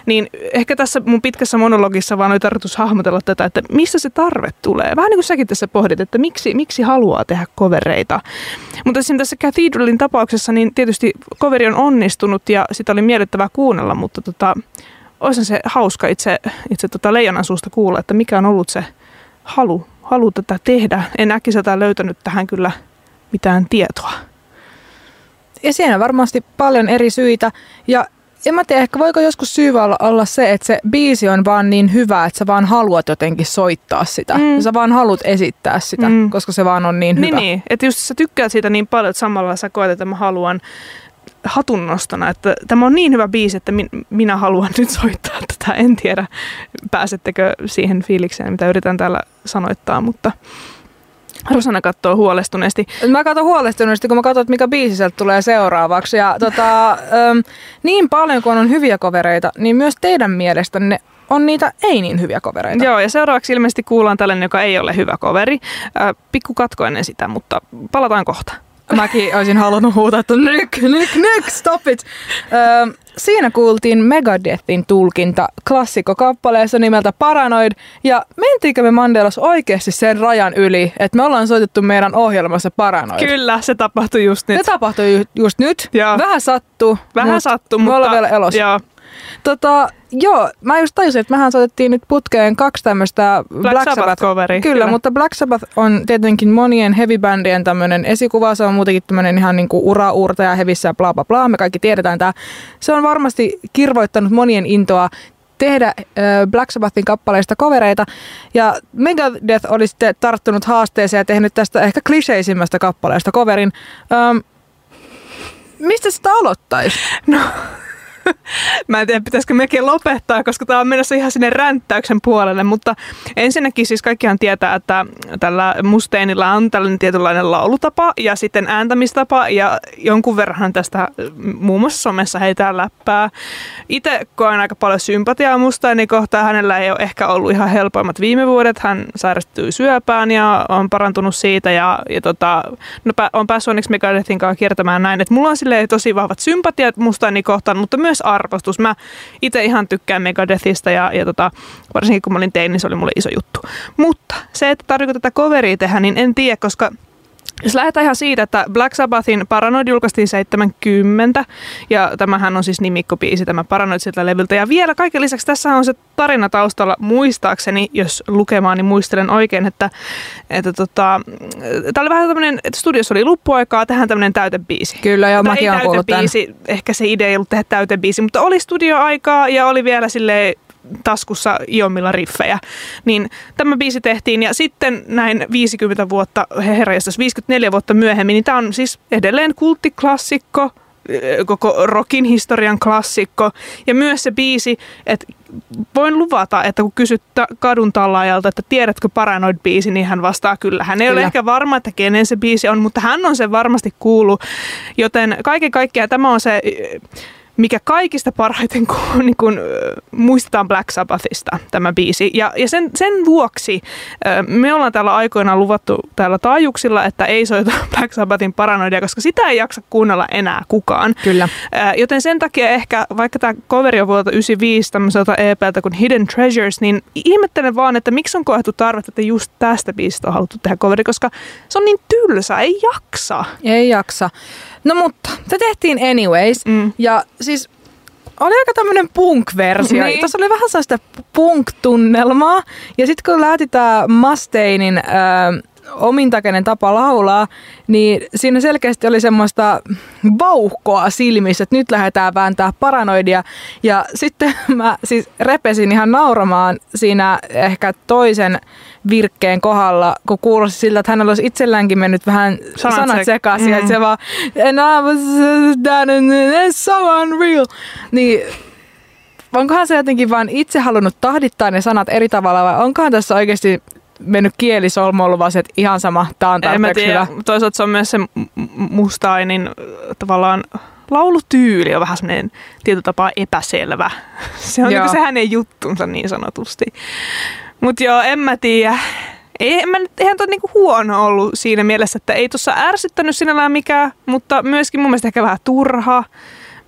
Niin 0.06 0.30
ehkä 0.52 0.76
tässä 0.76 1.02
mun 1.06 1.22
pitkässä 1.22 1.58
monologissa 1.58 2.18
vaan 2.18 2.30
oli 2.30 2.40
tarkoitus 2.40 2.76
hahmotella 2.76 3.20
tätä, 3.24 3.44
että 3.44 3.62
missä 3.72 3.98
se 3.98 4.10
tarve 4.10 4.48
tulee. 4.62 4.92
Vähän 4.96 5.10
niin 5.10 5.16
kuin 5.16 5.24
säkin 5.24 5.46
tässä 5.46 5.68
pohdit, 5.68 6.00
että 6.00 6.18
miksi, 6.18 6.54
miksi 6.54 6.82
haluaa 6.82 7.24
tehdä 7.24 7.46
kovereita. 7.54 8.20
Mutta 8.84 9.02
siinä 9.02 9.18
tässä 9.18 9.36
Cathedralin 9.36 9.98
tapauksessa, 9.98 10.52
niin 10.52 10.74
tietysti 10.74 11.12
coveri 11.40 11.66
on 11.66 11.74
onnistunut 11.74 12.48
ja 12.48 12.64
sitä 12.72 12.92
oli 12.92 13.02
miellyttävää 13.02 13.48
kuunnella, 13.52 13.94
mutta 13.94 14.22
tota, 14.22 14.54
olisi 15.20 15.44
se 15.44 15.60
hauska 15.64 16.08
itse, 16.08 16.38
itse 16.70 16.88
tota 16.88 17.12
leijonan 17.12 17.44
suusta 17.44 17.70
kuulla, 17.70 17.98
että 17.98 18.14
mikä 18.14 18.38
on 18.38 18.46
ollut 18.46 18.68
se 18.68 18.84
halu, 19.44 19.86
halu 20.02 20.30
tätä 20.30 20.58
tehdä. 20.64 21.02
En 21.18 21.32
äkkiseltään 21.32 21.80
löytänyt 21.80 22.18
tähän 22.24 22.46
kyllä 22.46 22.70
mitään 23.32 23.66
tietoa. 23.70 24.12
Ja 25.62 25.72
siinä 25.72 25.94
on 25.94 26.00
varmasti 26.00 26.44
paljon 26.56 26.88
eri 26.88 27.10
syitä. 27.10 27.52
Ja 27.86 28.06
en 28.46 28.54
mä 28.54 28.64
tiedä, 28.64 28.82
ehkä 28.82 28.98
voiko 28.98 29.20
joskus 29.20 29.54
syy 29.54 29.78
olla, 29.78 29.96
olla 30.02 30.24
se, 30.24 30.52
että 30.52 30.66
se 30.66 30.78
biisi 30.90 31.28
on 31.28 31.44
vaan 31.44 31.70
niin 31.70 31.92
hyvä, 31.92 32.24
että 32.24 32.38
sä 32.38 32.46
vaan 32.46 32.64
haluat 32.64 33.08
jotenkin 33.08 33.46
soittaa 33.46 34.04
sitä. 34.04 34.34
Mm. 34.34 34.60
sä 34.60 34.72
vaan 34.72 34.92
haluat 34.92 35.20
esittää 35.24 35.80
sitä, 35.80 36.08
mm. 36.08 36.30
koska 36.30 36.52
se 36.52 36.64
vaan 36.64 36.86
on 36.86 37.00
niin, 37.00 37.16
niin 37.16 37.26
hyvä. 37.26 37.40
Niin, 37.40 37.62
että 37.70 37.86
just 37.86 37.98
sä 37.98 38.14
tykkäät 38.14 38.52
siitä 38.52 38.70
niin 38.70 38.86
paljon, 38.86 39.10
että 39.10 39.20
samalla 39.20 39.56
sä 39.56 39.70
koet, 39.70 39.90
että 39.90 40.04
mä 40.04 40.16
haluan 40.16 40.60
hatunnostona, 41.44 42.28
että 42.28 42.54
tämä 42.66 42.86
on 42.86 42.94
niin 42.94 43.12
hyvä 43.12 43.28
biisi, 43.28 43.56
että 43.56 43.72
minä 44.10 44.36
haluan 44.36 44.70
nyt 44.78 44.90
soittaa 44.90 45.38
tätä. 45.40 45.72
En 45.72 45.96
tiedä, 45.96 46.26
pääsettekö 46.90 47.52
siihen 47.66 48.02
fiilikseen, 48.02 48.52
mitä 48.52 48.68
yritän 48.68 48.96
täällä 48.96 49.20
sanoittaa, 49.44 50.00
mutta 50.00 50.32
Rosanna 51.50 51.80
katsoo 51.80 52.16
huolestuneesti. 52.16 52.86
Mä 53.08 53.24
katson 53.24 53.44
huolestuneesti, 53.44 54.08
kun 54.08 54.16
mä 54.16 54.22
katson, 54.22 54.46
mikä 54.48 54.68
biisi 54.68 54.96
sieltä 54.96 55.16
tulee 55.16 55.42
seuraavaksi. 55.42 56.16
Ja 56.16 56.36
tota, 56.38 56.90
äm, 56.92 57.42
niin 57.82 58.08
paljon 58.08 58.42
kuin 58.42 58.58
on 58.58 58.70
hyviä 58.70 58.98
kovereita, 58.98 59.50
niin 59.58 59.76
myös 59.76 59.94
teidän 60.00 60.30
mielestänne 60.30 60.98
on 61.30 61.46
niitä 61.46 61.72
ei 61.82 62.02
niin 62.02 62.20
hyviä 62.20 62.40
kovereita. 62.40 62.84
Joo, 62.84 62.98
ja 62.98 63.08
seuraavaksi 63.08 63.52
ilmeisesti 63.52 63.82
kuullaan 63.82 64.16
tällainen, 64.16 64.42
joka 64.42 64.62
ei 64.62 64.78
ole 64.78 64.96
hyvä 64.96 65.16
koveri. 65.20 65.58
Äh, 66.00 66.14
pikku 66.32 66.54
katko 66.54 66.84
ennen 66.86 67.04
sitä, 67.04 67.28
mutta 67.28 67.60
palataan 67.92 68.24
kohta. 68.24 68.54
Mäkin 68.96 69.36
olisin 69.36 69.56
halunnut 69.56 69.94
huutaa, 69.94 70.20
että 70.20 70.36
nyk, 70.36 70.76
nyk, 70.82 71.14
nyk, 71.14 71.48
stop 71.48 71.88
it. 71.88 72.04
Öö, 72.52 72.94
siinä 73.16 73.50
kuultiin 73.50 73.98
Megadethin 73.98 74.86
tulkinta 74.86 75.48
klassikkokappaleessa 75.68 76.78
nimeltä 76.78 77.12
Paranoid. 77.18 77.72
Ja 78.04 78.22
mentiinkö 78.36 78.82
me 78.82 78.90
Mandelas 78.90 79.38
oikeasti 79.38 79.90
sen 79.92 80.18
rajan 80.20 80.54
yli, 80.54 80.92
että 80.98 81.16
me 81.16 81.22
ollaan 81.22 81.48
soitettu 81.48 81.82
meidän 81.82 82.14
ohjelmassa 82.14 82.70
Paranoid? 82.70 83.26
Kyllä, 83.26 83.60
se 83.60 83.74
tapahtui 83.74 84.24
just 84.24 84.48
nyt. 84.48 84.58
Se 84.58 84.72
tapahtui 84.72 85.12
ju- 85.12 85.24
just 85.34 85.58
nyt. 85.58 85.88
Joo. 85.92 86.18
Vähän 86.18 86.40
sattuu. 86.40 86.98
Vähän 87.14 87.40
sattuu, 87.40 87.78
mutta... 87.78 87.90
Me 87.92 87.96
ollaan 87.96 88.12
vielä 88.12 88.28
elossa. 88.28 88.60
Joo. 88.60 88.80
Tota, 89.44 89.88
joo, 90.20 90.50
mä 90.60 90.80
just 90.80 90.94
tajusin, 90.94 91.20
että 91.20 91.34
mehän 91.34 91.52
soitettiin 91.52 91.90
nyt 91.90 92.02
putkeen 92.08 92.56
kaksi 92.56 92.84
tämmöistä 92.84 93.44
Black, 93.48 93.72
Black 93.72 93.94
Sabbath 93.94 94.22
coveri. 94.22 94.60
Kyllä, 94.60 94.74
kyllä, 94.74 94.86
mutta 94.86 95.10
Black 95.10 95.34
Sabbath 95.34 95.64
on 95.76 96.02
tietenkin 96.06 96.48
monien 96.48 96.92
heavy-bändien 96.92 97.64
tämmöinen 97.64 98.04
esikuva. 98.04 98.54
Se 98.54 98.64
on 98.64 98.74
muutenkin 98.74 99.02
tämmöinen 99.06 99.38
ihan 99.38 99.56
niinku 99.56 99.90
ura-uurtaja 99.90 100.54
hevissä 100.54 100.88
ja 100.88 100.94
bla 100.94 101.14
bla 101.14 101.24
bla. 101.24 101.48
Me 101.48 101.56
kaikki 101.56 101.78
tiedetään 101.78 102.18
tämä. 102.18 102.32
Se 102.80 102.92
on 102.92 103.02
varmasti 103.02 103.60
kirvoittanut 103.72 104.32
monien 104.32 104.66
intoa 104.66 105.08
tehdä 105.58 105.94
Black 106.50 106.70
Sabbathin 106.70 107.04
kappaleista 107.04 107.56
kovereita. 107.56 108.04
Ja 108.54 108.74
Megadeth 108.92 109.72
oli 109.72 109.86
sitten 109.86 110.14
tarttunut 110.20 110.64
haasteeseen 110.64 111.18
ja 111.18 111.24
tehnyt 111.24 111.54
tästä 111.54 111.80
ehkä 111.80 112.00
kliseisimmästä 112.06 112.78
kappaleesta 112.78 113.32
koverin. 113.32 113.72
Ähm, 114.12 114.36
mistä 115.78 116.10
sitä 116.10 116.30
aloittaisi? 116.30 116.98
No, 117.26 117.38
Mä 118.88 119.00
en 119.00 119.06
tiedä, 119.06 119.20
pitäisikö 119.24 119.54
mekin 119.54 119.86
lopettaa, 119.86 120.44
koska 120.44 120.66
tämä 120.66 120.80
on 120.80 120.88
menossa 120.88 121.14
ihan 121.14 121.30
sinne 121.30 121.50
ränttäyksen 121.50 122.18
puolelle, 122.24 122.64
mutta 122.64 122.94
ensinnäkin 123.36 123.86
siis 123.86 124.02
kaikkihan 124.02 124.38
tietää, 124.38 124.74
että 124.74 125.06
tällä 125.40 125.74
Musteinilla 125.82 126.52
on 126.52 126.70
tällainen 126.70 126.98
tietynlainen 126.98 127.50
laulutapa 127.50 128.12
ja 128.20 128.36
sitten 128.36 128.66
ääntämistapa 128.68 129.48
ja 129.48 129.80
jonkun 129.98 130.36
verran 130.36 130.72
tästä 130.72 131.08
muun 131.60 131.80
muassa 131.80 132.02
somessa 132.02 132.38
heitään 132.38 132.76
läppää. 132.76 133.30
Itse 133.88 134.26
koen 134.34 134.60
aika 134.60 134.74
paljon 134.74 135.00
sympatiaa 135.00 135.58
Mustainin 135.58 136.08
kohtaan. 136.08 136.44
Hänellä 136.44 136.78
ei 136.78 136.90
ole 136.90 136.98
ehkä 137.00 137.26
ollut 137.26 137.50
ihan 137.50 137.68
helpoimmat 137.68 138.20
viime 138.20 138.46
vuodet. 138.46 138.78
Hän 138.78 139.06
sairastui 139.16 139.72
syöpään 139.72 140.30
ja 140.30 140.66
on 140.68 140.90
parantunut 140.90 141.34
siitä 141.34 141.70
ja, 141.70 141.98
ja 142.10 142.20
tota, 142.20 142.62
no, 143.04 143.12
on 143.32 143.46
päässyt 143.46 143.72
onneksi 143.72 143.90
Megadethin 143.90 144.38
kanssa 144.38 144.58
kiertämään 144.58 145.02
näin. 145.02 145.20
Et 145.20 145.30
mulla 145.30 145.48
on 145.48 145.56
tosi 145.88 146.14
vahvat 146.14 146.38
sympatiat 146.38 146.96
Mustainin 146.96 147.44
kohtaan, 147.44 147.78
mutta 147.78 147.96
myös 147.96 148.13
arvostus. 148.20 148.78
Mä 148.78 148.94
itse 149.42 149.64
ihan 149.64 149.88
tykkään 149.88 150.22
Megadethista 150.22 150.90
ja, 150.90 151.10
ja 151.12 151.24
tota, 151.24 151.50
varsinkin 151.94 152.22
kun 152.22 152.32
mä 152.32 152.36
olin 152.36 152.52
tein, 152.52 152.72
niin 152.72 152.80
se 152.80 152.86
oli 152.86 152.96
mulle 152.96 153.12
iso 153.16 153.28
juttu. 153.34 153.60
Mutta 153.96 154.34
se, 154.52 154.70
että 154.70 154.84
tarvitsetko 154.86 155.20
tätä 155.20 155.34
coveria 155.34 155.76
tehdä, 155.76 156.00
niin 156.00 156.18
en 156.18 156.34
tiedä, 156.34 156.56
koska 156.56 156.90
jos 157.62 157.74
lähdetään 157.74 158.04
ihan 158.04 158.16
siitä, 158.16 158.42
että 158.42 158.64
Black 158.72 158.94
Sabbathin 158.94 159.46
Paranoid 159.48 159.88
julkaistiin 159.88 160.28
70, 160.28 161.44
ja 161.90 162.12
tämähän 162.18 162.56
on 162.56 162.64
siis 162.64 162.80
nimikkopiisi, 162.80 163.44
tämä 163.44 163.64
Paranoid 163.64 163.98
sieltä 164.00 164.26
levyltä. 164.26 164.54
Ja 164.54 164.68
vielä 164.68 164.94
kaiken 164.94 165.20
lisäksi 165.20 165.46
tässä 165.46 165.76
on 165.76 165.84
se 165.84 165.94
tarina 166.16 166.48
taustalla 166.48 166.96
muistaakseni, 166.98 167.88
jos 167.92 168.22
lukemaan, 168.28 168.76
niin 168.76 168.84
muistelen 168.84 169.30
oikein, 169.30 169.66
että, 169.66 169.90
että 170.50 170.72
tota, 170.72 171.20
tämä 171.94 172.02
oli 172.02 172.10
vähän 172.10 172.28
tämmöinen, 172.28 172.60
että 172.64 172.80
studiossa 172.80 173.14
oli 173.14 173.24
luppuaikaa, 173.24 173.86
tehdään 173.86 174.08
tämmöinen 174.08 174.32
täytebiisi. 174.32 174.98
Kyllä, 174.98 175.30
joo, 175.30 175.42
mäkin 175.42 175.70
olen 175.70 175.82
kuullut 175.82 176.06
Ehkä 176.68 176.92
se 176.92 177.06
idea 177.06 177.28
ei 177.28 177.36
ollut 177.36 177.48
tehdä 177.48 177.64
täytebiisi, 177.68 178.22
mutta 178.22 178.42
oli 178.42 178.60
studioaikaa 178.60 179.48
ja 179.48 179.66
oli 179.66 179.84
vielä 179.84 180.08
sille 180.08 180.54
taskussa 181.04 181.58
iomilla 181.68 182.12
riffejä. 182.12 182.58
Niin 183.04 183.30
tämä 183.56 183.76
biisi 183.76 184.00
tehtiin 184.00 184.42
ja 184.42 184.54
sitten 184.54 185.04
näin 185.06 185.46
50 185.52 186.08
vuotta, 186.08 186.46
herra 186.58 186.92
54 187.18 187.72
vuotta 187.72 187.94
myöhemmin, 187.94 188.34
niin 188.34 188.44
tämä 188.44 188.58
on 188.58 188.72
siis 188.72 188.98
edelleen 189.10 189.54
kulttiklassikko, 189.54 190.70
koko 191.46 191.74
rockin 191.86 192.24
historian 192.24 192.78
klassikko. 192.78 193.50
Ja 193.86 193.94
myös 193.94 194.22
se 194.22 194.30
biisi, 194.30 194.76
että 195.06 195.26
voin 195.94 196.18
luvata, 196.18 196.64
että 196.64 196.82
kun 196.82 196.92
kysyt 196.94 197.22
kadun 197.58 197.92
tallaajalta, 197.92 198.48
että 198.48 198.62
tiedätkö 198.68 199.08
Paranoid-biisi, 199.08 199.90
niin 199.90 200.06
hän 200.06 200.22
vastaa 200.22 200.56
kyllä. 200.56 200.84
Hän 200.84 201.02
ei 201.02 201.08
kyllä. 201.08 201.18
ole 201.18 201.26
ehkä 201.26 201.44
varma, 201.44 201.76
että 201.76 201.90
kenen 201.96 202.26
se 202.26 202.36
biisi 202.36 202.68
on, 202.68 202.78
mutta 202.78 203.00
hän 203.00 203.26
on 203.26 203.36
sen 203.36 203.50
varmasti 203.50 203.94
kuullut. 203.98 204.42
Joten 204.96 205.36
kaiken 205.44 205.70
kaikkiaan 205.70 206.08
tämä 206.08 206.30
on 206.30 206.40
se 206.40 206.62
mikä 207.56 207.78
kaikista 207.84 208.32
parhaiten 208.32 208.86
kun, 208.86 209.18
niin 209.26 209.36
kun, 209.36 209.60
muistetaan 210.10 210.68
Black 210.68 210.90
Sabbathista 210.90 211.58
tämä 211.70 211.92
biisi. 211.92 212.30
Ja, 212.34 212.52
ja 212.56 212.68
sen, 212.68 212.90
sen 212.94 213.24
vuoksi 213.24 213.80
me 214.46 214.74
ollaan 214.74 214.92
täällä 214.92 215.14
aikoinaan 215.14 215.60
luvattu 215.60 215.98
täällä 216.16 216.38
taajuuksilla, 216.38 217.04
että 217.04 217.24
ei 217.24 217.46
soita 217.46 217.72
Black 217.96 218.12
Sabbathin 218.12 218.52
paranoidia, 218.52 219.00
koska 219.00 219.20
sitä 219.20 219.42
ei 219.42 219.56
jaksa 219.56 219.82
kuunnella 219.90 220.26
enää 220.30 220.62
kukaan. 220.68 221.14
Kyllä. 221.24 221.48
Joten 221.96 222.20
sen 222.22 222.38
takia 222.38 222.68
ehkä, 222.68 223.06
vaikka 223.16 223.38
tämä 223.38 223.54
coveri 223.68 224.00
on 224.00 224.06
vuodelta 224.06 224.30
95 224.30 224.92
tämmöiseltä 224.92 225.34
EPltä 225.34 225.80
kuin 225.82 225.92
Hidden 225.92 226.26
Treasures, 226.26 226.80
niin 226.80 227.02
ihmettelen 227.14 227.74
vaan, 227.74 227.96
että 227.96 228.10
miksi 228.10 228.36
on 228.36 228.44
koettu 228.44 228.72
tarvetta, 228.72 229.10
että 229.10 229.22
just 229.22 229.52
tästä 229.58 229.92
biisistä 229.92 230.28
on 230.28 230.34
haluttu 230.34 230.56
tehdä 230.62 230.76
coveri, 230.76 231.04
koska 231.04 231.30
se 231.68 231.78
on 231.78 231.84
niin 231.84 231.98
tylsä, 232.08 232.58
ei 232.58 232.80
jaksa. 232.92 233.44
Ei 233.64 233.88
jaksa. 233.88 234.30
No 234.84 234.94
mutta, 234.94 235.30
se 235.48 235.58
tehtiin 235.58 235.98
anyways. 236.10 236.66
Mm. 236.66 236.92
Ja 236.98 237.24
siis 237.40 237.68
oli 238.40 238.54
aika 238.58 238.72
tämmönen 238.74 239.08
punk-versio. 239.08 240.04
Niin. 240.04 240.18
Tuossa 240.18 240.38
oli 240.38 240.48
vähän 240.48 240.68
sellaista 240.68 240.98
punk-tunnelmaa. 241.32 242.62
Ja 242.98 243.06
sitten 243.06 243.32
kun 243.32 243.40
lähti 243.40 243.66
tää 243.66 244.08
Mustainin... 244.08 244.98
Äh, 244.98 245.73
omintakeinen 245.92 246.64
tapa 246.64 246.94
laulaa, 246.94 247.48
niin 247.86 248.20
siinä 248.34 248.60
selkeästi 248.60 249.06
oli 249.06 249.20
semmoista 249.20 249.80
vauhkoa 250.38 251.10
silmissä, 251.10 251.62
että 251.62 251.76
nyt 251.76 251.90
lähdetään 251.90 252.34
vääntää 252.34 252.72
paranoidia. 252.80 253.44
Ja 253.82 254.04
sitten 254.14 254.54
mä 254.76 254.98
siis 255.04 255.28
repesin 255.40 255.92
ihan 255.92 256.10
nauramaan 256.10 256.78
siinä 256.94 257.38
ehkä 257.50 257.92
toisen 258.06 258.60
virkkeen 259.08 259.60
kohdalla, 259.60 260.16
kun 260.26 260.38
kuulosti 260.38 260.78
siltä, 260.78 261.00
että 261.00 261.12
hänellä 261.12 261.30
olisi 261.30 261.46
itselläänkin 261.46 261.98
mennyt 261.98 262.26
vähän 262.26 262.58
sanat, 262.76 262.96
sanat 262.96 263.24
sekaisin, 263.24 263.68
mm. 263.68 263.74
että 263.74 263.88
se 263.88 264.00
vaan, 264.00 264.18
and 264.68 264.78
I 264.78 265.02
was 265.02 265.18
that 265.82 266.08
and 266.08 266.72
so 266.72 267.22
unreal. 267.22 267.66
Niin 268.12 268.40
onkohan 269.52 269.86
se 269.86 269.96
jotenkin 269.96 270.30
vaan 270.30 270.48
itse 270.48 270.78
halunnut 270.78 271.16
tahdittaa 271.20 271.70
ne 271.70 271.80
sanat 271.80 272.08
eri 272.08 272.28
tavalla 272.28 272.64
vai 272.64 272.84
onkohan 272.84 273.12
tässä 273.12 273.34
oikeasti 273.34 273.82
mennyt 274.20 274.54
kielisolmu 274.58 275.38
vaan 275.38 275.52
että 275.56 275.72
ihan 275.76 276.00
sama, 276.00 276.26
tää 276.38 276.50
on 276.50 276.60
tarpeeksi 276.60 277.06
hyvä. 277.06 277.26
Toisaalta 277.44 277.76
se 277.76 277.82
on 277.82 277.90
myös 277.90 278.10
se 278.10 278.18
mustainin 278.76 279.70
tavallaan 280.18 280.64
laulutyyli 281.10 281.94
on 281.94 282.00
vähän 282.00 282.16
semmoinen 282.16 282.50
tietyllä 282.84 283.02
tapaa 283.02 283.30
epäselvä. 283.36 284.10
Se 284.56 284.82
on 284.82 284.88
niin 284.88 285.08
se 285.08 285.18
hänen 285.18 285.50
juttunsa 285.50 286.06
niin 286.06 286.28
sanotusti. 286.28 286.84
Mutta 287.80 288.04
joo, 288.04 288.20
en 288.20 288.38
mä 288.38 288.56
tiedä. 288.56 288.98
Ei, 289.60 289.80
en 289.80 289.88
mä, 289.88 289.98
eihän 290.18 290.36
toi 290.36 290.46
niinku 290.46 290.70
huono 290.74 291.26
ollut 291.26 291.50
siinä 291.54 291.84
mielessä, 291.84 292.16
että 292.16 292.32
ei 292.32 292.48
tuossa 292.48 292.72
ärsyttänyt 292.76 293.36
sinällään 293.36 293.72
mikään, 293.72 294.12
mutta 294.26 294.62
myöskin 294.62 295.00
mun 295.00 295.10
mielestä 295.10 295.28
ehkä 295.28 295.42
vähän 295.42 295.58
turha. 295.64 296.24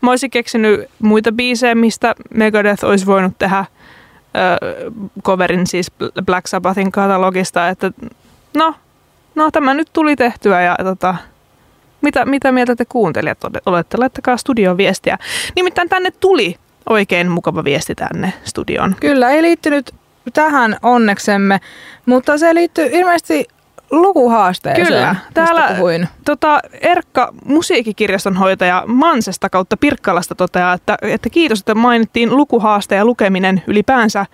Mä 0.00 0.10
olisin 0.10 0.30
keksinyt 0.30 0.90
muita 1.02 1.32
biisejä, 1.32 1.74
mistä 1.74 2.14
Megadeth 2.34 2.84
olisi 2.84 3.06
voinut 3.06 3.38
tehdä 3.38 3.64
coverin 5.22 5.66
siis 5.66 5.92
Black 6.24 6.46
Sabbathin 6.46 6.92
katalogista, 6.92 7.68
että 7.68 7.90
no, 8.56 8.74
no 9.34 9.50
tämä 9.50 9.74
nyt 9.74 9.88
tuli 9.92 10.16
tehtyä 10.16 10.62
ja 10.62 10.76
tota, 10.82 11.14
mitä, 12.00 12.24
mitä 12.24 12.52
mieltä 12.52 12.76
te 12.76 12.84
kuuntelijat 12.84 13.38
olette? 13.66 13.98
Laittakaa 13.98 14.36
studioon 14.36 14.76
viestiä. 14.76 15.18
Nimittäin 15.56 15.88
tänne 15.88 16.10
tuli 16.10 16.56
oikein 16.88 17.30
mukava 17.30 17.64
viesti 17.64 17.94
tänne 17.94 18.32
studioon. 18.44 18.96
Kyllä, 19.00 19.30
ei 19.30 19.42
liittynyt 19.42 19.94
tähän 20.32 20.76
onneksemme, 20.82 21.60
mutta 22.06 22.38
se 22.38 22.54
liittyy 22.54 22.88
ilmeisesti 22.92 23.48
lukuhaasteeseen, 23.90 24.86
Kyllä. 24.86 25.16
Täällä 25.34 25.74
puhuin. 25.76 26.08
Tota, 26.24 26.60
Erkka, 26.80 27.32
musiikkikirjaston 27.44 28.36
hoitaja 28.36 28.84
Mansesta 28.86 29.50
kautta 29.50 29.76
Pirkkalasta 29.76 30.34
toteaa, 30.34 30.72
että, 30.72 30.98
että 31.02 31.30
kiitos, 31.30 31.60
että 31.60 31.74
mainittiin 31.74 32.36
lukuhaaste 32.36 32.94
ja 32.94 33.04
lukeminen 33.04 33.62
ylipäänsä. 33.66 34.26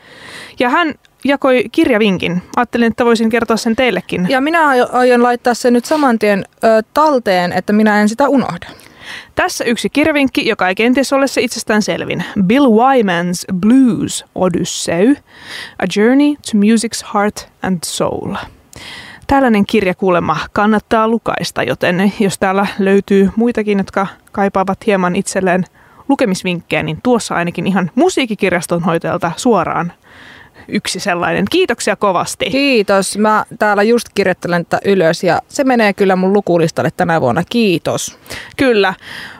Ja 0.58 0.68
hän 0.68 0.94
jakoi 1.24 1.64
kirjavinkin. 1.72 2.42
Ajattelin, 2.56 2.86
että 2.86 3.04
voisin 3.04 3.30
kertoa 3.30 3.56
sen 3.56 3.76
teillekin. 3.76 4.26
Ja 4.28 4.40
minä 4.40 4.68
aion 4.92 5.22
laittaa 5.22 5.54
sen 5.54 5.72
nyt 5.72 5.84
saman 5.84 6.18
tien 6.18 6.44
ö, 6.64 6.82
talteen, 6.94 7.52
että 7.52 7.72
minä 7.72 8.00
en 8.00 8.08
sitä 8.08 8.28
unohda. 8.28 8.66
Tässä 9.34 9.64
yksi 9.64 9.90
kirjavinkki, 9.90 10.48
joka 10.48 10.68
ei 10.68 10.74
kenties 10.74 11.12
ole 11.12 11.26
se 11.26 11.40
itsestään 11.40 11.82
selvin. 11.82 12.24
Bill 12.42 12.66
Wyman's 12.66 13.54
Blues 13.54 14.24
Odyssey, 14.34 15.16
A 15.78 15.84
Journey 15.96 16.34
to 16.34 16.58
Music's 16.58 17.14
Heart 17.14 17.48
and 17.62 17.78
Soul. 17.84 18.34
Tällainen 19.32 19.66
kirja 19.66 19.94
kuulemma 19.94 20.36
kannattaa 20.52 21.08
lukaista, 21.08 21.62
joten 21.62 22.12
jos 22.20 22.38
täällä 22.38 22.66
löytyy 22.78 23.30
muitakin, 23.36 23.78
jotka 23.78 24.06
kaipaavat 24.32 24.86
hieman 24.86 25.16
itselleen 25.16 25.64
lukemisvinkkejä, 26.08 26.82
niin 26.82 26.98
tuossa 27.02 27.34
ainakin 27.34 27.66
ihan 27.66 27.90
musiikkikirjaston 27.94 28.82
hoitajalta 28.82 29.32
suoraan 29.36 29.92
yksi 30.68 31.00
sellainen. 31.00 31.44
Kiitoksia 31.50 31.96
kovasti. 31.96 32.44
Kiitos. 32.50 33.18
Mä 33.18 33.44
täällä 33.58 33.82
just 33.82 34.08
kirjoittelen 34.14 34.66
tätä 34.66 34.88
ylös 34.90 35.24
ja 35.24 35.40
se 35.48 35.64
menee 35.64 35.92
kyllä 35.92 36.16
mun 36.16 36.32
lukulistalle 36.32 36.90
tänä 36.96 37.20
vuonna. 37.20 37.42
Kiitos. 37.48 38.18
Kyllä. 38.56 38.94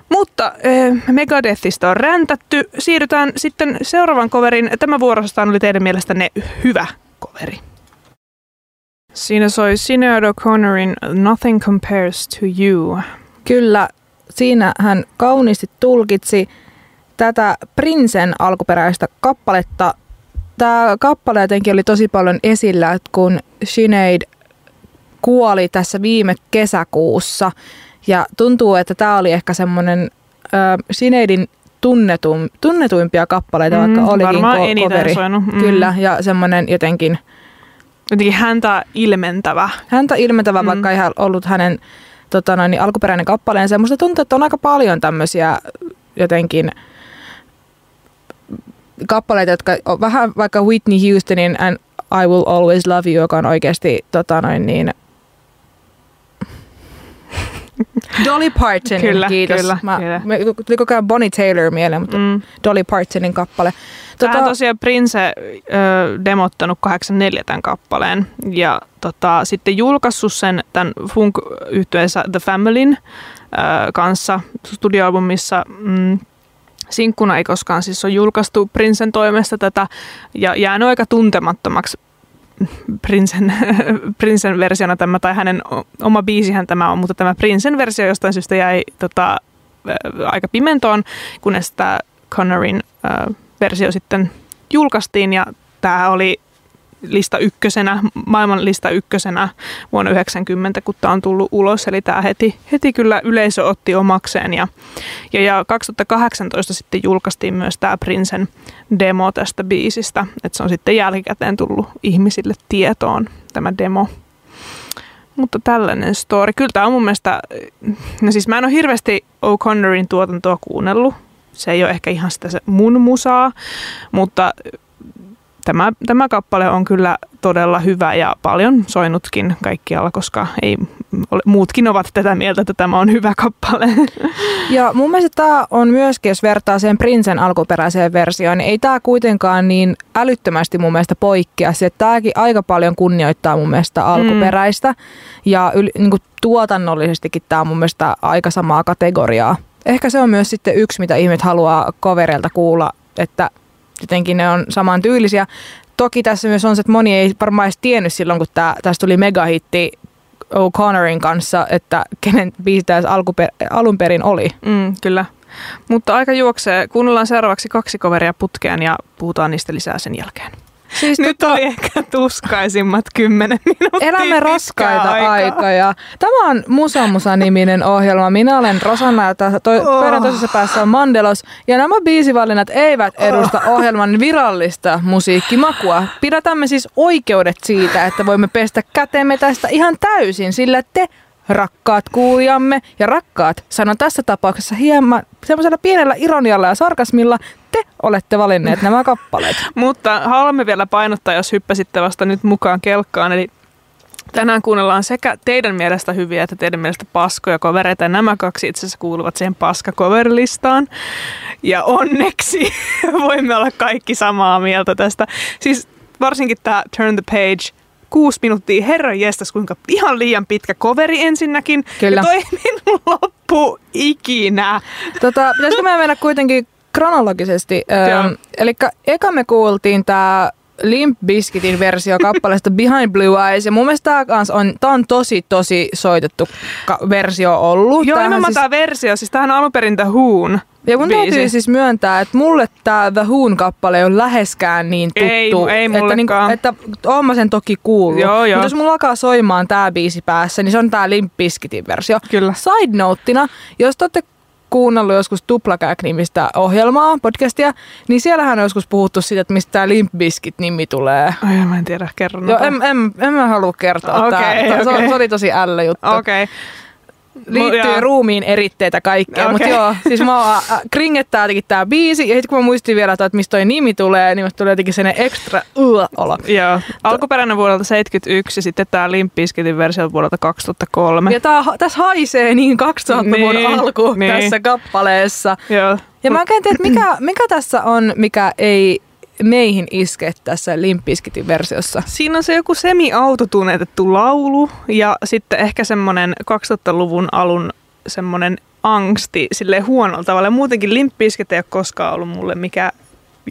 Mutta 0.09 0.47
äh, 0.47 1.03
Megadethista 1.13 1.91
on 1.91 1.97
räntätty. 1.97 2.71
Siirrytään 2.79 3.33
sitten 3.37 3.79
seuraavan 3.83 4.31
coverin. 4.31 4.71
Tämä 4.79 5.01
vuorostaan 5.01 5.49
oli 5.49 5.59
teidän 5.59 5.83
mielestänne 5.83 6.29
hyvä 6.65 6.87
coveri. 7.21 7.72
Siinä 9.14 9.48
soi 9.48 9.77
Sinead 9.77 10.25
O'Connorin 10.25 11.20
Nothing 11.20 11.61
Compares 11.61 12.29
to 12.29 12.37
You. 12.61 12.98
Kyllä, 13.44 13.88
siinä 14.31 14.72
hän 14.79 15.05
kauniisti 15.16 15.70
tulkitsi 15.81 16.48
tätä 17.16 17.57
Prinsen 17.77 18.35
alkuperäistä 18.38 19.09
kappaletta. 19.20 19.94
Tämä 20.59 20.96
kappale 21.01 21.40
jotenkin 21.40 21.72
oli 21.72 21.83
tosi 21.83 22.09
paljon 22.09 22.38
esillä, 22.42 22.92
että 22.92 23.11
kun 23.12 23.38
Sinead 23.64 24.22
kuoli 25.22 25.68
tässä 25.68 26.03
viime 26.03 26.35
kesäkuussa. 26.51 27.53
Ja 28.07 28.27
tuntuu, 28.37 28.75
että 28.75 28.94
tämä 28.94 29.18
oli 29.18 29.33
ehkä 29.33 29.55
semmoinen 29.55 30.11
äh, 30.44 30.79
Sineadin 30.90 31.48
tunnetum, 31.81 32.48
tunnetuimpia 32.61 33.27
kappaleita, 33.27 33.77
mm, 33.77 33.94
vaikka 33.94 34.12
olikin 34.12 34.44
ko- 34.44 34.83
coveri. 34.83 35.14
Mm. 35.53 35.61
Kyllä, 35.61 35.94
ja 35.98 36.22
semmoinen 36.22 36.68
jotenkin– 36.68 37.18
jotenkin 38.12 38.33
häntä 38.33 38.85
ilmentävä. 38.94 39.68
Häntä 39.87 40.14
ilmentävä, 40.14 40.62
mm. 40.62 40.66
vaikka 40.66 40.90
ei 40.90 40.98
ollut 41.16 41.44
hänen 41.44 41.79
tota 42.31 42.57
noin, 42.57 42.70
niin 42.70 42.81
alkuperäinen 42.81 43.27
kappaleensa. 43.27 43.79
Musta 43.79 43.96
tuntuu, 43.96 44.22
että 44.22 44.37
on 44.37 44.42
aika 44.42 44.59
paljon 44.59 45.01
tämmöisiä 45.01 45.59
jotenkin 46.16 46.70
kappaleita, 49.09 49.51
jotka 49.51 49.72
on 49.85 50.01
vähän 50.01 50.33
vaikka 50.37 50.62
Whitney 50.62 50.98
Houstonin 51.11 51.57
And 51.61 51.77
I 52.25 52.27
Will 52.27 52.44
Always 52.46 52.87
Love 52.87 53.11
You, 53.11 53.22
joka 53.22 53.38
on 53.38 53.46
oikeasti 53.46 54.05
tota 54.11 54.40
noin, 54.40 54.66
niin, 54.66 54.94
Dolly 58.25 58.51
Parton, 58.51 59.01
kyllä, 59.01 59.29
kiitos. 59.29 59.61
Kyllä, 59.61 59.79
Mä, 59.83 59.98
kyllä. 59.98 60.20
Me, 60.25 60.38
tuli 60.66 60.77
koko 60.77 60.94
ajan 60.94 61.07
Bonnie 61.07 61.31
Taylor 61.37 61.70
mieleen, 61.70 62.03
mutta 62.03 62.16
mm. 62.16 62.42
Dolly 62.64 62.85
Partonin 62.85 63.35
kappale. 63.35 63.72
Tota, 64.18 64.33
Tämä 64.33 64.48
tosiaan 64.48 64.79
Prince 64.79 65.18
äh, 65.18 65.33
demottanut 66.25 66.79
84 66.81 67.42
tämän 67.46 67.62
kappaleen 67.62 68.27
ja 68.51 68.81
tota, 69.01 69.44
sitten 69.44 69.77
julkaissut 69.77 70.33
sen 70.33 70.64
tämän 70.72 70.92
funk 71.11 71.38
yhtyeensä 71.70 72.25
The 72.33 72.40
Familyn 72.40 72.92
äh, 72.92 72.98
kanssa 73.94 74.40
studioalbumissa 74.66 75.64
mm, 75.68 76.18
sinkkuna 76.90 77.37
ei 77.37 77.44
koskaan 77.44 77.83
siis 77.83 78.05
ole 78.05 78.12
julkaistu 78.12 78.70
Princen 78.72 79.12
toimesta 79.12 79.59
tätä 79.59 79.87
ja 80.35 80.57
jäänyt 80.57 80.88
aika 80.88 81.07
tuntemattomaksi 81.07 81.98
Prinsen, 83.03 83.53
Prinsen 84.18 84.59
versiona 84.59 84.96
tämä, 84.96 85.18
tai 85.18 85.35
hänen 85.35 85.62
oma 86.03 86.22
biisihän 86.22 86.66
tämä 86.66 86.90
on, 86.90 86.98
mutta 86.98 87.14
tämä 87.14 87.35
Prinsen 87.35 87.79
versio 87.79 88.07
jostain 88.07 88.33
syystä 88.33 88.57
jäi 88.57 88.83
tota, 88.98 89.37
aika 90.27 90.48
pimentoon, 90.48 91.03
kunnes 91.40 91.70
tämä 91.72 91.98
Connorin 92.31 92.83
äh, 93.05 93.35
versio 93.61 93.92
sitten 93.92 94.31
julkaistiin 94.72 95.33
ja 95.33 95.46
tämä 95.81 96.11
oli 96.11 96.40
lista 97.03 97.38
ykkösenä, 97.38 98.03
maailman 98.27 98.65
lista 98.65 98.91
ykkösenä 98.91 99.49
vuonna 99.93 100.11
90, 100.11 100.81
kun 100.81 100.95
tämä 101.01 101.12
on 101.12 101.23
tullut 101.23 101.49
ulos. 101.53 101.88
Eli 101.88 102.03
tämä 102.03 102.23
heti, 102.23 102.59
heti 102.73 102.93
kyllä 102.93 103.21
yleisö 103.25 103.65
otti 103.65 103.95
omakseen. 103.95 104.55
Ja, 104.55 104.69
ja, 105.33 105.43
ja 105.43 105.65
2018 105.69 106.75
sitten 106.75 107.01
julkaistiin 107.05 107.55
myös 107.55 107.79
tämä 107.79 107.97
Prinsen 107.97 108.49
demo 108.99 109.33
tästä 109.33 109.65
biisistä. 109.65 110.27
Että 110.45 110.57
se 110.57 110.62
on 110.62 110.69
sitten 110.69 110.97
jälkikäteen 110.97 111.57
tullut 111.57 111.88
ihmisille 112.03 112.55
tietoon, 112.69 113.29
tämä 113.53 113.73
demo. 113.79 114.09
Mutta 115.37 115.59
tällainen 115.65 116.15
story. 116.15 116.53
Kyllä 116.57 116.71
tämä 116.73 116.87
on 116.87 116.93
mun 116.93 117.05
mielestä, 117.05 117.41
no 118.21 118.33
siis 118.33 118.49
mä 118.49 118.59
en 118.59 118.65
ole 118.65 118.73
hirveästi 118.73 119.25
O'Connorin 119.47 120.07
tuotantoa 120.09 120.59
kuunnellut. 120.61 121.15
Se 121.53 121.71
ei 121.71 121.85
ole 121.85 121.91
ehkä 121.91 122.11
ihan 122.11 122.31
sitä 122.31 122.49
se 122.49 122.61
mun 122.67 123.01
musaa, 123.01 123.53
mutta 124.12 124.53
tämä, 125.64 125.92
tämä 126.07 126.29
kappale 126.29 126.68
on 126.68 126.85
kyllä 126.85 127.18
todella 127.40 127.79
hyvä 127.79 128.14
ja 128.14 128.37
paljon 128.42 128.85
soinutkin 128.87 129.57
kaikkialla, 129.62 130.11
koska 130.11 130.46
ei, 130.62 130.77
muutkin 131.44 131.88
ovat 131.88 132.07
tätä 132.14 132.35
mieltä, 132.35 132.61
että 132.61 132.75
tämä 132.75 133.01
on 133.01 133.12
hyvä 133.12 133.33
kappale. 133.37 133.88
Ja 134.70 134.92
mun 134.92 135.11
mielestä 135.11 135.42
tämä 135.42 135.66
on 135.70 135.88
myöskin, 135.88 136.31
jos 136.31 136.42
vertaa 136.42 136.79
sen 136.79 136.98
Prinsen 136.98 137.38
alkuperäiseen 137.38 138.12
versioon, 138.12 138.59
niin 138.59 138.70
ei 138.70 138.79
tämä 138.79 139.01
kuitenkaan 139.01 139.68
niin 139.68 139.96
älyttömästi 140.14 140.79
mun 140.79 140.92
mielestä 140.92 141.14
poikkea. 141.14 141.72
Se, 141.72 141.87
että 141.87 141.98
tämäkin 141.98 142.33
aika 142.35 142.62
paljon 142.62 142.96
kunnioittaa 142.96 143.57
mun 143.57 143.70
mielestä 143.70 144.07
alkuperäistä 144.07 144.88
mm. 144.88 144.96
ja 145.44 145.72
yli, 145.75 145.90
niin 145.98 146.11
kuin 146.11 146.22
tuotannollisestikin 146.42 147.42
tämä 147.48 147.61
on 147.61 147.66
mun 147.66 147.79
mielestä 147.79 148.16
aika 148.22 148.51
samaa 148.51 148.85
kategoriaa. 148.85 149.57
Ehkä 149.87 150.11
se 150.11 150.20
on 150.20 150.31
myös 150.31 150.51
sitten 150.51 150.75
yksi, 150.75 151.01
mitä 151.01 151.16
ihmiset 151.16 151.42
haluaa 151.42 151.92
covereilta 152.03 152.48
kuulla, 152.51 152.92
että 153.18 153.51
jotenkin 154.03 154.37
ne 154.37 154.51
on 154.51 154.67
saman 154.69 155.03
tyylisiä. 155.03 155.47
Toki 155.97 156.23
tässä 156.23 156.49
myös 156.49 156.65
on 156.65 156.77
se, 156.77 156.81
että 156.81 156.93
moni 156.93 157.15
ei 157.15 157.35
varmaan 157.41 157.67
edes 157.67 157.79
tiennyt 157.81 158.12
silloin, 158.12 158.38
kun 158.38 158.47
tää, 158.55 158.77
tästä 158.83 159.07
tuli 159.07 159.17
megahitti 159.17 159.93
O'Connorin 160.55 161.21
kanssa, 161.21 161.67
että 161.71 162.05
kenen 162.21 162.53
biisi 162.62 162.87
tässä 162.87 163.09
alkuper- 163.09 163.67
alun 163.71 163.99
perin 163.99 164.25
oli. 164.25 164.49
Mm, 164.67 164.95
kyllä. 165.03 165.25
Mutta 165.88 166.15
aika 166.17 166.33
juoksee. 166.33 166.88
Kuunnellaan 166.88 167.27
seuraavaksi 167.27 167.69
kaksi 167.69 167.99
coveria 167.99 168.35
putkeen 168.35 168.83
ja 168.83 168.99
puhutaan 169.19 169.51
niistä 169.51 169.75
lisää 169.75 169.99
sen 169.99 170.15
jälkeen. 170.15 170.53
Siis 171.01 171.19
Nyt 171.19 171.39
tota, 171.39 171.53
oli 171.53 171.63
ehkä 171.63 172.03
tuskaisimmat 172.11 173.05
kymmenen 173.15 173.59
minuuttia. 173.65 174.09
Elämme 174.09 174.41
raskaita 174.41 175.11
aikaa. 175.11 175.33
aikoja. 175.33 175.95
Tämä 176.19 176.51
on 176.51 176.65
Musa 176.69 177.07
Musa-niminen 177.07 177.85
ohjelma. 177.85 178.31
Minä 178.31 178.59
olen 178.59 178.83
Rosanna 178.83 179.27
ja 179.27 179.35
toi, 179.35 179.81
oh. 179.81 180.23
toisessa 180.23 180.49
päässä 180.53 180.83
on 180.83 180.89
Mandelos. 180.89 181.43
Ja 181.67 181.79
nämä 181.79 181.95
biisivalinnat 182.05 182.71
eivät 182.71 183.15
edusta 183.19 183.61
oh. 183.67 183.69
ohjelman 183.69 184.19
virallista 184.19 185.01
musiikkimakua. 185.03 186.05
Pidätämme 186.21 186.67
siis 186.67 186.89
oikeudet 186.97 187.57
siitä, 187.65 188.07
että 188.07 188.27
voimme 188.27 188.49
pestä 188.53 188.83
kätemme 188.93 189.39
tästä 189.39 189.69
ihan 189.71 189.97
täysin, 190.01 190.53
sillä 190.53 190.83
te 190.93 191.09
rakkaat 191.49 192.09
kuulijamme 192.09 192.83
ja 192.99 193.07
rakkaat, 193.07 193.65
sanon 193.69 193.99
tässä 193.99 194.23
tapauksessa 194.23 194.75
hieman 194.75 195.23
semmoisella 195.45 195.79
pienellä 195.79 196.15
ironialla 196.17 196.67
ja 196.67 196.75
sarkasmilla, 196.75 197.39
te 197.73 197.83
olette 198.03 198.39
valinneet 198.39 198.83
nämä 198.83 199.05
kappaleet. 199.15 199.57
Mutta 199.75 200.21
haluamme 200.21 200.67
vielä 200.67 200.87
painottaa, 200.87 201.35
jos 201.35 201.53
hyppäsitte 201.53 202.01
vasta 202.01 202.25
nyt 202.25 202.43
mukaan 202.43 202.81
kelkkaan, 202.81 203.33
eli 203.33 203.49
Tänään 204.33 204.63
kuunnellaan 204.63 205.05
sekä 205.05 205.37
teidän 205.45 205.75
mielestä 205.75 206.13
hyviä 206.13 206.43
että 206.43 206.57
teidän 206.57 206.81
mielestä 206.81 207.05
paskoja 207.13 207.59
kovereita. 207.59 208.09
Nämä 208.09 208.37
kaksi 208.39 208.69
itse 208.69 208.81
asiassa 208.81 208.99
kuuluvat 208.99 209.37
siihen 209.37 209.55
paskakoverlistaan. 209.55 210.89
Ja 211.63 211.85
onneksi 211.85 212.73
voimme 213.27 213.57
olla 213.57 213.71
kaikki 213.77 214.15
samaa 214.15 214.61
mieltä 214.61 214.95
tästä. 214.95 215.27
Siis 215.61 215.89
varsinkin 216.21 216.57
tämä 216.63 216.83
Turn 216.97 217.17
the 217.17 217.23
Page 217.31 217.82
kuusi 218.12 218.38
minuuttia. 218.42 218.85
Herran 218.85 219.20
jestas, 219.20 219.53
kuinka 219.53 219.77
ihan 219.88 220.18
liian 220.18 220.46
pitkä 220.46 220.75
coveri 220.75 221.22
ensinnäkin. 221.22 221.85
Kyllä. 222.01 222.16
Ja 222.16 222.22
toi 222.22 222.42
minun 222.51 223.01
loppu 223.07 223.79
ikinä. 223.94 224.81
Tota, 225.20 225.53
pitäisikö 225.57 225.83
meidän 225.83 226.01
mennä 226.01 226.16
kuitenkin 226.16 226.66
kronologisesti? 226.92 227.85
Ähm, 227.92 228.33
eli 228.59 228.72
eka 229.07 229.33
me 229.33 229.44
kuultiin 229.44 230.05
tämä 230.05 230.51
Limp 230.83 231.18
Bizkitin 231.27 231.79
versio 231.79 232.18
kappaleesta 232.18 232.70
Behind 232.81 233.12
Blue 233.12 233.51
Eyes. 233.51 233.66
Ja 233.66 233.72
mun 233.72 233.87
mielestä 233.87 234.25
tämä 234.25 234.42
on, 234.53 234.75
tää 234.81 234.90
on 234.90 235.05
tosi, 235.09 235.44
tosi 235.48 235.88
soitettu 235.94 236.48
ka- 236.87 236.98
versio 237.09 237.70
ollut. 237.70 238.07
Joo, 238.07 238.18
nimenomaan 238.18 238.44
siis... 238.44 238.55
tämä 238.55 238.70
versio. 238.70 239.16
Siis 239.16 239.31
tämähän 239.31 239.51
on 239.51 239.57
alun 239.57 239.72
perin 239.72 239.96
The 239.96 240.05
Who'n 240.05 240.59
ja 240.87 240.99
mun 240.99 241.09
biisi. 241.09 241.31
täytyy 241.31 241.49
siis 241.49 241.68
myöntää, 241.68 242.21
että 242.21 242.38
mulle 242.38 242.68
tämä 242.85 243.11
The 243.11 243.23
Who'n 243.23 243.57
kappale 243.57 244.05
ole 244.05 244.16
läheskään 244.16 244.90
niin 244.90 245.11
tuttu. 245.14 245.66
Ei, 245.66 245.77
ei 245.77 245.85
että, 245.85 246.16
niin, 246.16 246.51
että 246.53 246.75
oon 247.07 247.27
mä 247.27 247.35
sen 247.35 247.51
toki 247.51 247.77
kuullut. 247.83 248.21
Joo, 248.21 248.45
joo. 248.45 248.57
Mutta 248.57 248.64
jos 248.64 248.75
mulla 248.75 248.92
alkaa 248.92 249.16
soimaan 249.16 249.68
tämä 249.68 249.92
biisi 249.92 250.23
päässä, 250.23 250.62
niin 250.62 250.73
se 250.73 250.79
on 250.79 250.90
tämä 250.90 251.11
Limp 251.11 251.33
Bizkitin 251.37 251.85
versio. 251.88 252.18
Kyllä. 252.31 252.55
Side 252.57 252.97
noteina, 252.97 253.49
jos 253.79 253.97
te 253.97 254.05
olette 254.05 254.23
kuunnellut 254.71 255.14
joskus 255.14 255.42
Tuplakäk-nimistä 255.42 256.51
ohjelmaa, 256.57 257.18
podcastia, 257.23 257.73
niin 258.09 258.21
siellähän 258.21 258.59
on 258.59 258.62
joskus 258.62 258.87
puhuttu 258.87 259.23
siitä, 259.23 259.40
että 259.40 259.55
mistä 259.55 259.73
tämä 259.73 259.88
Limp 259.88 260.12
Bizkit-nimi 260.16 260.87
tulee. 260.87 261.35
Ai, 261.49 261.57
mä 261.57 261.79
en 261.79 261.85
tiedä, 261.85 262.09
kerro. 262.16 262.47
Joo, 262.47 262.59
en, 262.59 262.83
en, 262.83 263.12
en 263.18 263.33
mä 263.33 263.47
halua 263.47 263.73
kertoa. 263.73 264.27
Okay, 264.27 264.31
tää. 264.31 264.51
Okay. 264.51 264.85
Se, 264.85 265.09
se 265.09 265.14
oli 265.14 265.29
tosi 265.29 265.53
ällö 265.53 265.83
juttu. 265.83 266.07
Okei. 266.07 266.42
Okay 266.42 266.55
liittyy 267.47 268.01
ruumiin 268.01 268.42
eritteitä 268.42 269.01
kaikkea. 269.01 269.45
Okay. 269.45 269.53
Mutta 269.53 269.68
joo, 269.68 269.95
siis 270.09 270.21
mä 270.21 270.57
äh, 270.57 270.62
kringettää 270.90 271.45
jotenkin 271.45 271.64
tää 271.68 271.87
biisi. 271.87 272.29
Ja 272.29 272.35
sitten 272.35 272.49
kun 272.49 272.59
mä 272.59 272.64
muistin 272.64 272.97
vielä, 272.97 273.12
että 273.12 273.31
mistä 273.33 273.51
toi 273.51 273.64
nimi 273.64 273.95
tulee, 273.95 274.35
niin 274.35 274.45
mä 274.45 274.51
tulee 274.57 274.73
jotenkin 274.73 274.95
sen 274.95 275.14
uh, 275.77 276.09
olo. 276.16 276.38
Joo. 276.47 276.81
Alkuperäinen 277.05 277.57
vuodelta 277.57 277.85
71 277.85 278.59
ja 278.59 278.62
sitten 278.62 278.87
tää 278.90 279.11
Limp 279.11 279.35
Bizkitin 279.35 279.79
versio 279.79 280.12
vuodelta 280.12 280.38
2003. 280.38 281.31
Ja 281.31 281.40
tää, 281.40 281.64
tässä 281.79 281.99
haisee 281.99 282.55
niin 282.55 282.79
2000-luvun 282.81 283.55
niin, 283.55 283.81
alku 283.81 284.14
niin. 284.14 284.33
tässä 284.33 284.61
kappaleessa. 284.61 285.57
Joo. 285.71 285.99
Ja 286.23 286.31
mä 286.31 286.40
en 286.40 286.62
tiedä, 286.62 286.77
mikä, 286.83 287.16
mikä 287.21 287.45
tässä 287.49 287.83
on, 287.83 288.12
mikä 288.16 288.53
ei 288.59 289.03
meihin 289.43 289.87
iske 289.91 290.33
tässä 290.45 290.81
Limpiskitin 290.81 291.47
versiossa? 291.47 292.03
Siinä 292.07 292.37
on 292.37 292.43
se 292.43 292.55
joku 292.55 292.75
semi-autotunetettu 292.75 294.13
laulu 294.13 294.71
ja 294.89 295.17
sitten 295.25 295.59
ehkä 295.59 295.85
semmoinen 295.85 296.35
2000-luvun 296.51 297.29
alun 297.33 297.71
semmoinen 298.07 298.59
angsti 298.83 299.47
sille 299.53 299.81
huonolla 299.81 300.25
tavalla. 300.25 300.51
Muutenkin 300.51 300.95
Limpiskit 300.95 301.53
ei 301.53 301.59
ole 301.59 301.65
koskaan 301.69 302.15
ollut 302.15 302.29
mulle 302.29 302.55
mikä 302.55 302.93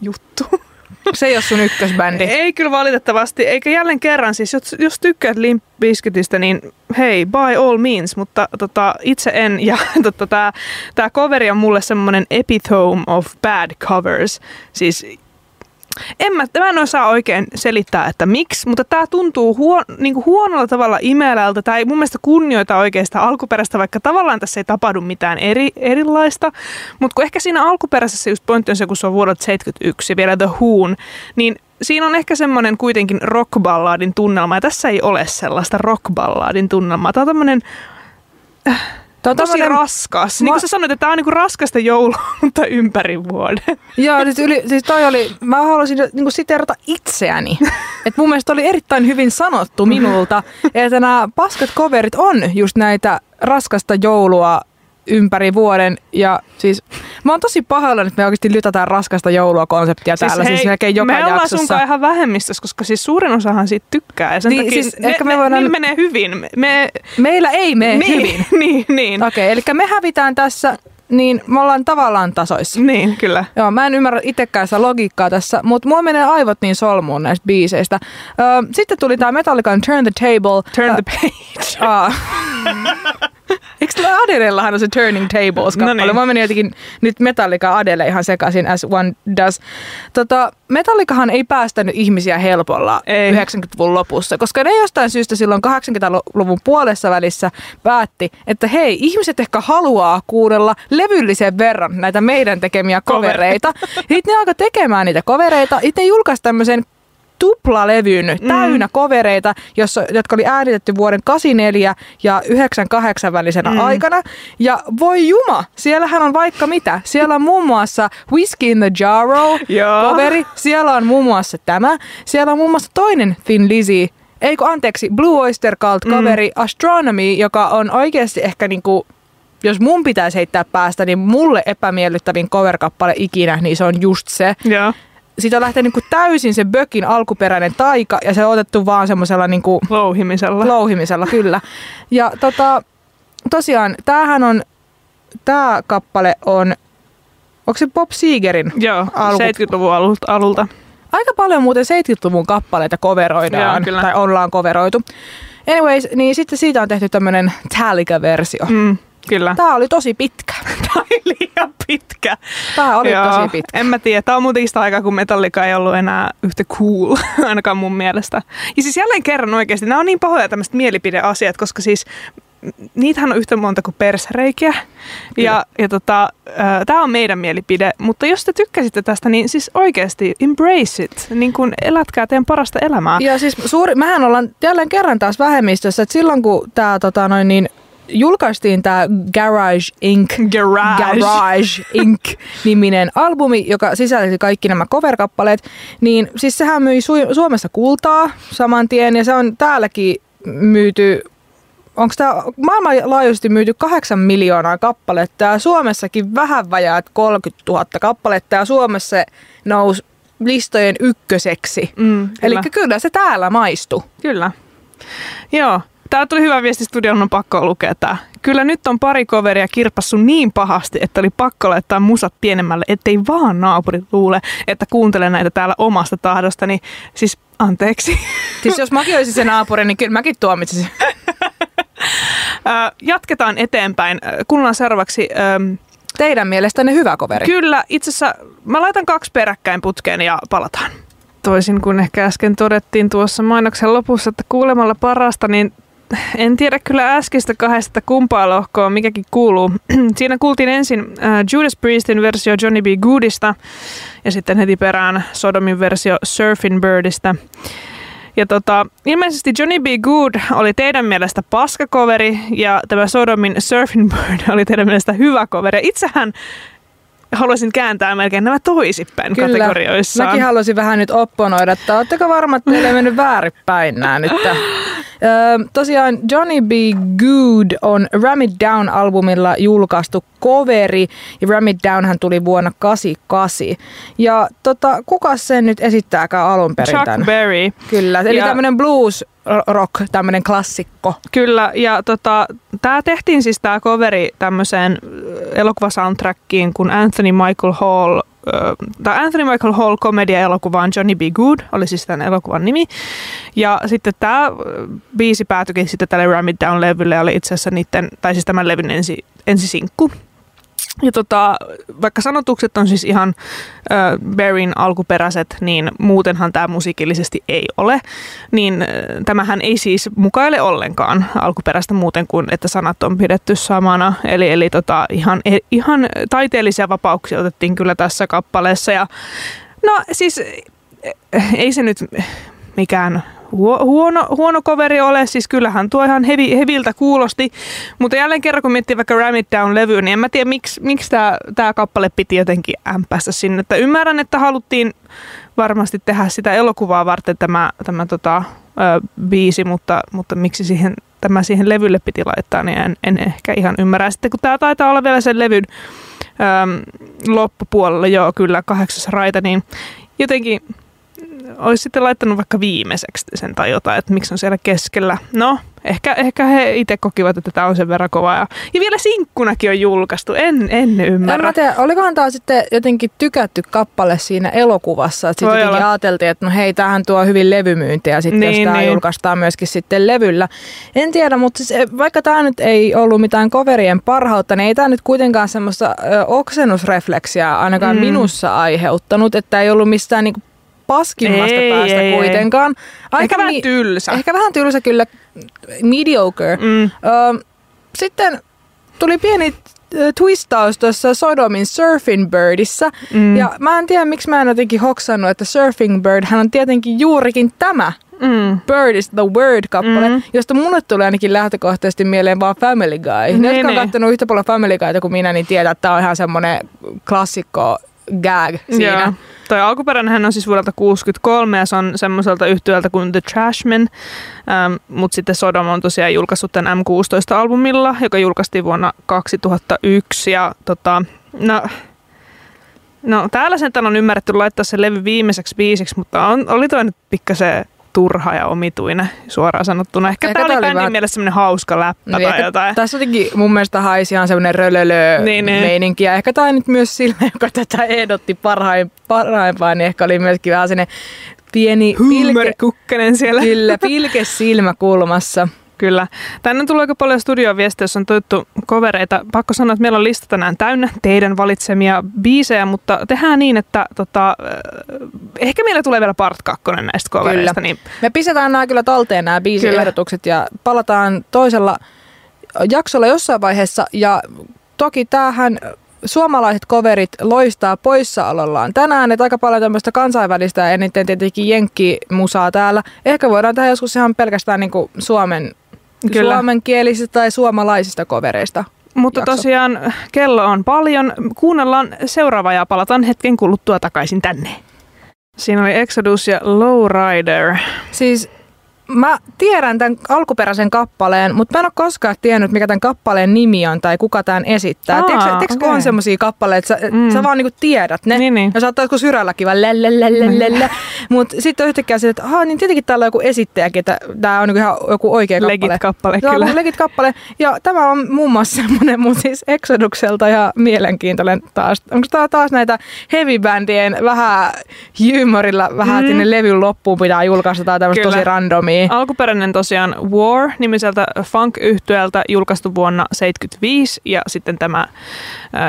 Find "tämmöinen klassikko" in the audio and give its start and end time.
290.12-291.14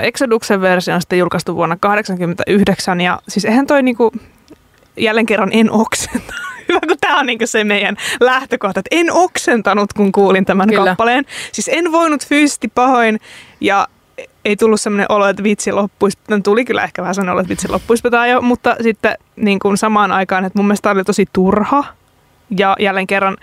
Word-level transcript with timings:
Exoduksen 0.02 0.62
versio 0.62 0.96
on 0.96 1.02
sitten 1.02 1.20
julkaistu 1.20 1.56
vuonna 1.56 1.76
1989 1.82 3.02
ja 3.02 3.20
siis 3.28 3.46
eihän 3.46 3.68
toi 3.68 3.84
niinku, 3.84 4.12
jälleen 4.98 5.26
kerran 5.26 5.50
en 5.52 5.72
oksenta. 5.72 6.34
Hyvä, 6.70 6.80
kun 6.88 6.98
tämä 7.02 7.20
on 7.20 7.26
niinku 7.26 7.48
se 7.48 7.64
meidän 7.64 7.98
lähtökohta, 8.20 8.80
että 8.80 8.96
en 8.96 9.12
oksentanut, 9.12 9.94
kun 9.94 10.12
kuulin 10.12 10.46
tämän 10.46 10.70
Kyllä. 10.70 10.86
kappaleen. 10.86 11.26
Siis 11.52 11.70
en 11.74 11.92
voinut 11.92 12.28
fyysisesti 12.28 12.68
pahoin 12.68 13.20
ja 13.62 13.88
ei 14.46 14.56
tullut 14.56 14.82
semmoinen 14.82 15.06
olo, 15.10 15.28
että 15.28 15.44
vitsi 15.44 15.72
loppuisi. 15.72 16.18
No, 16.30 16.40
tuli 16.44 16.66
kyllä 16.66 16.84
ehkä 16.84 17.02
vähän 17.02 17.16
sellainen 17.16 17.34
olo, 17.34 17.42
että 17.42 17.50
vitsi 17.50 17.70
loppuisi 17.70 18.04
jo, 18.32 18.42
mutta 18.42 18.76
sitten 18.82 19.18
niin 19.36 19.60
kuin 19.60 19.78
samaan 19.78 20.12
aikaan, 20.12 20.46
että 20.46 20.60
mun 20.60 20.66
mielestä 20.66 20.92
oli 20.92 21.04
tosi 21.04 21.26
turha 21.34 21.84
ja 22.58 22.76
jälleen 22.80 23.08
kerran, 23.08 23.38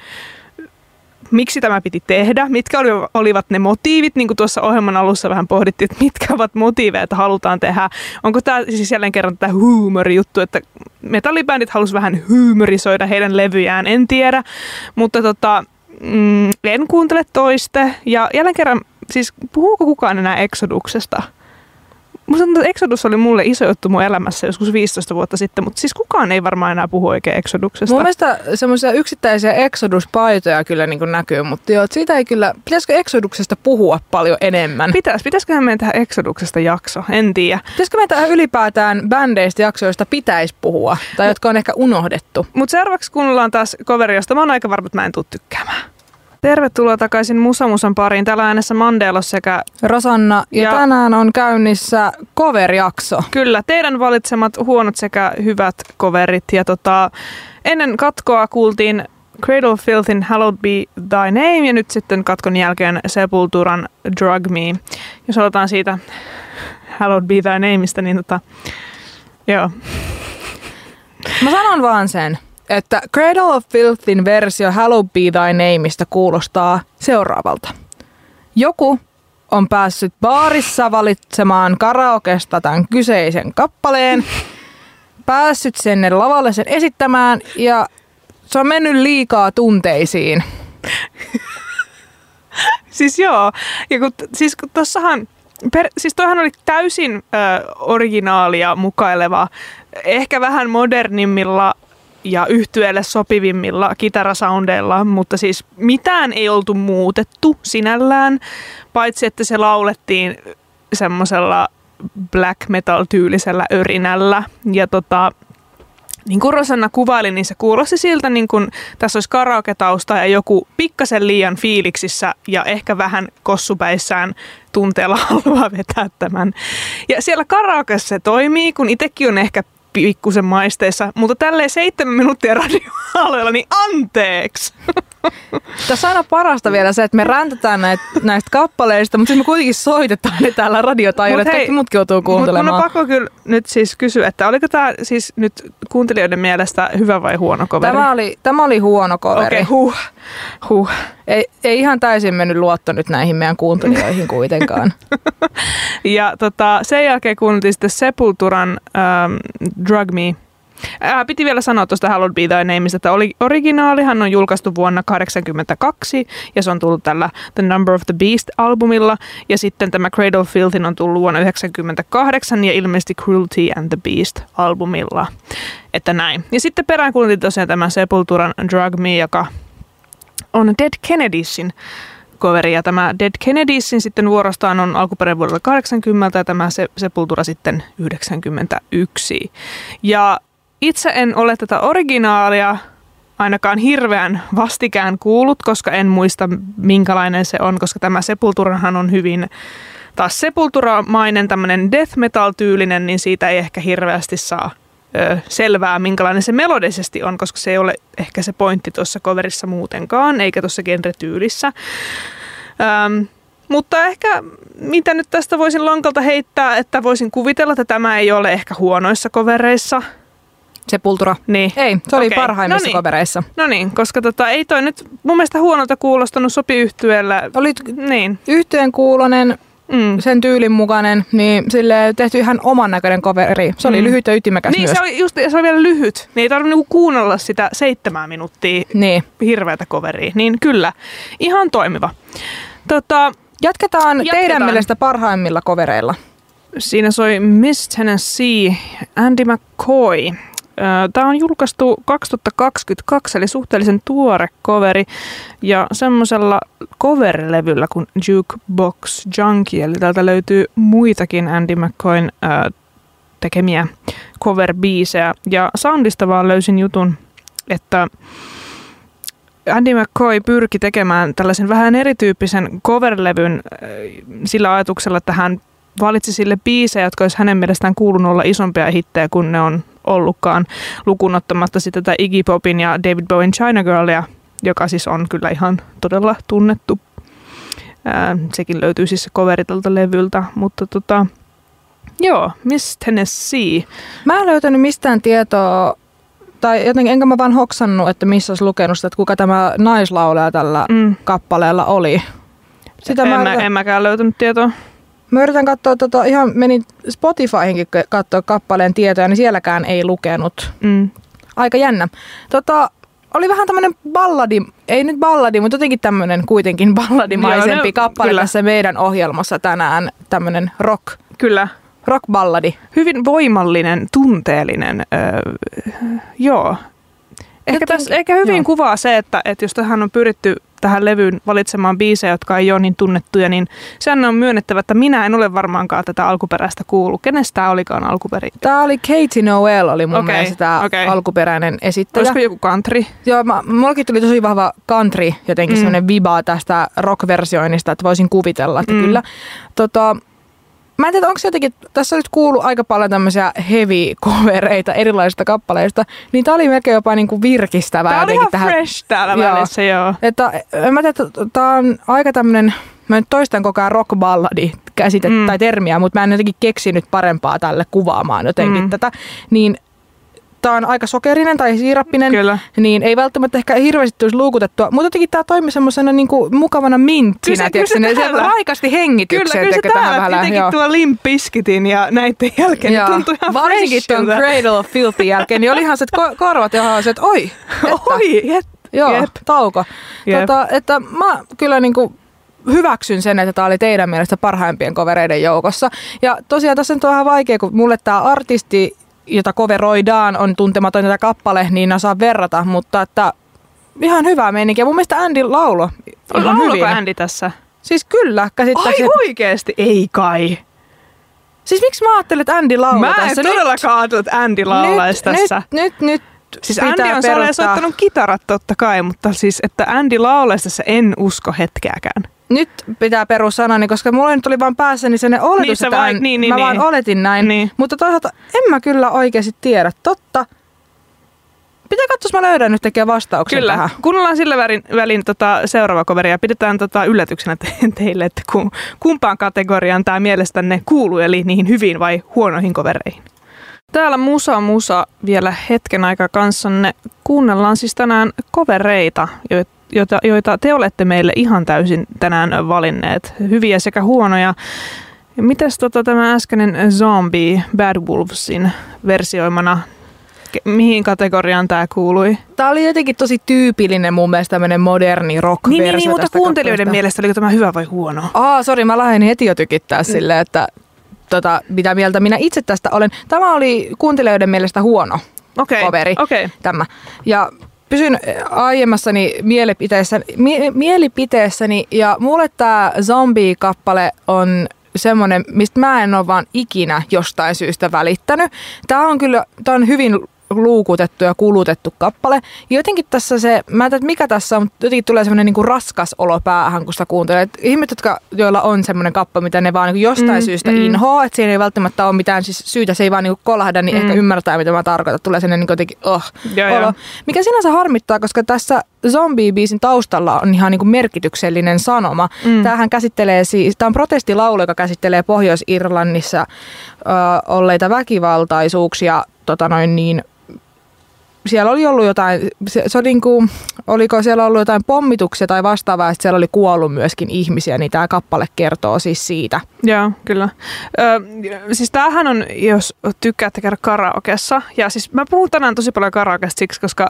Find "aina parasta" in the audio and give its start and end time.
136.16-136.73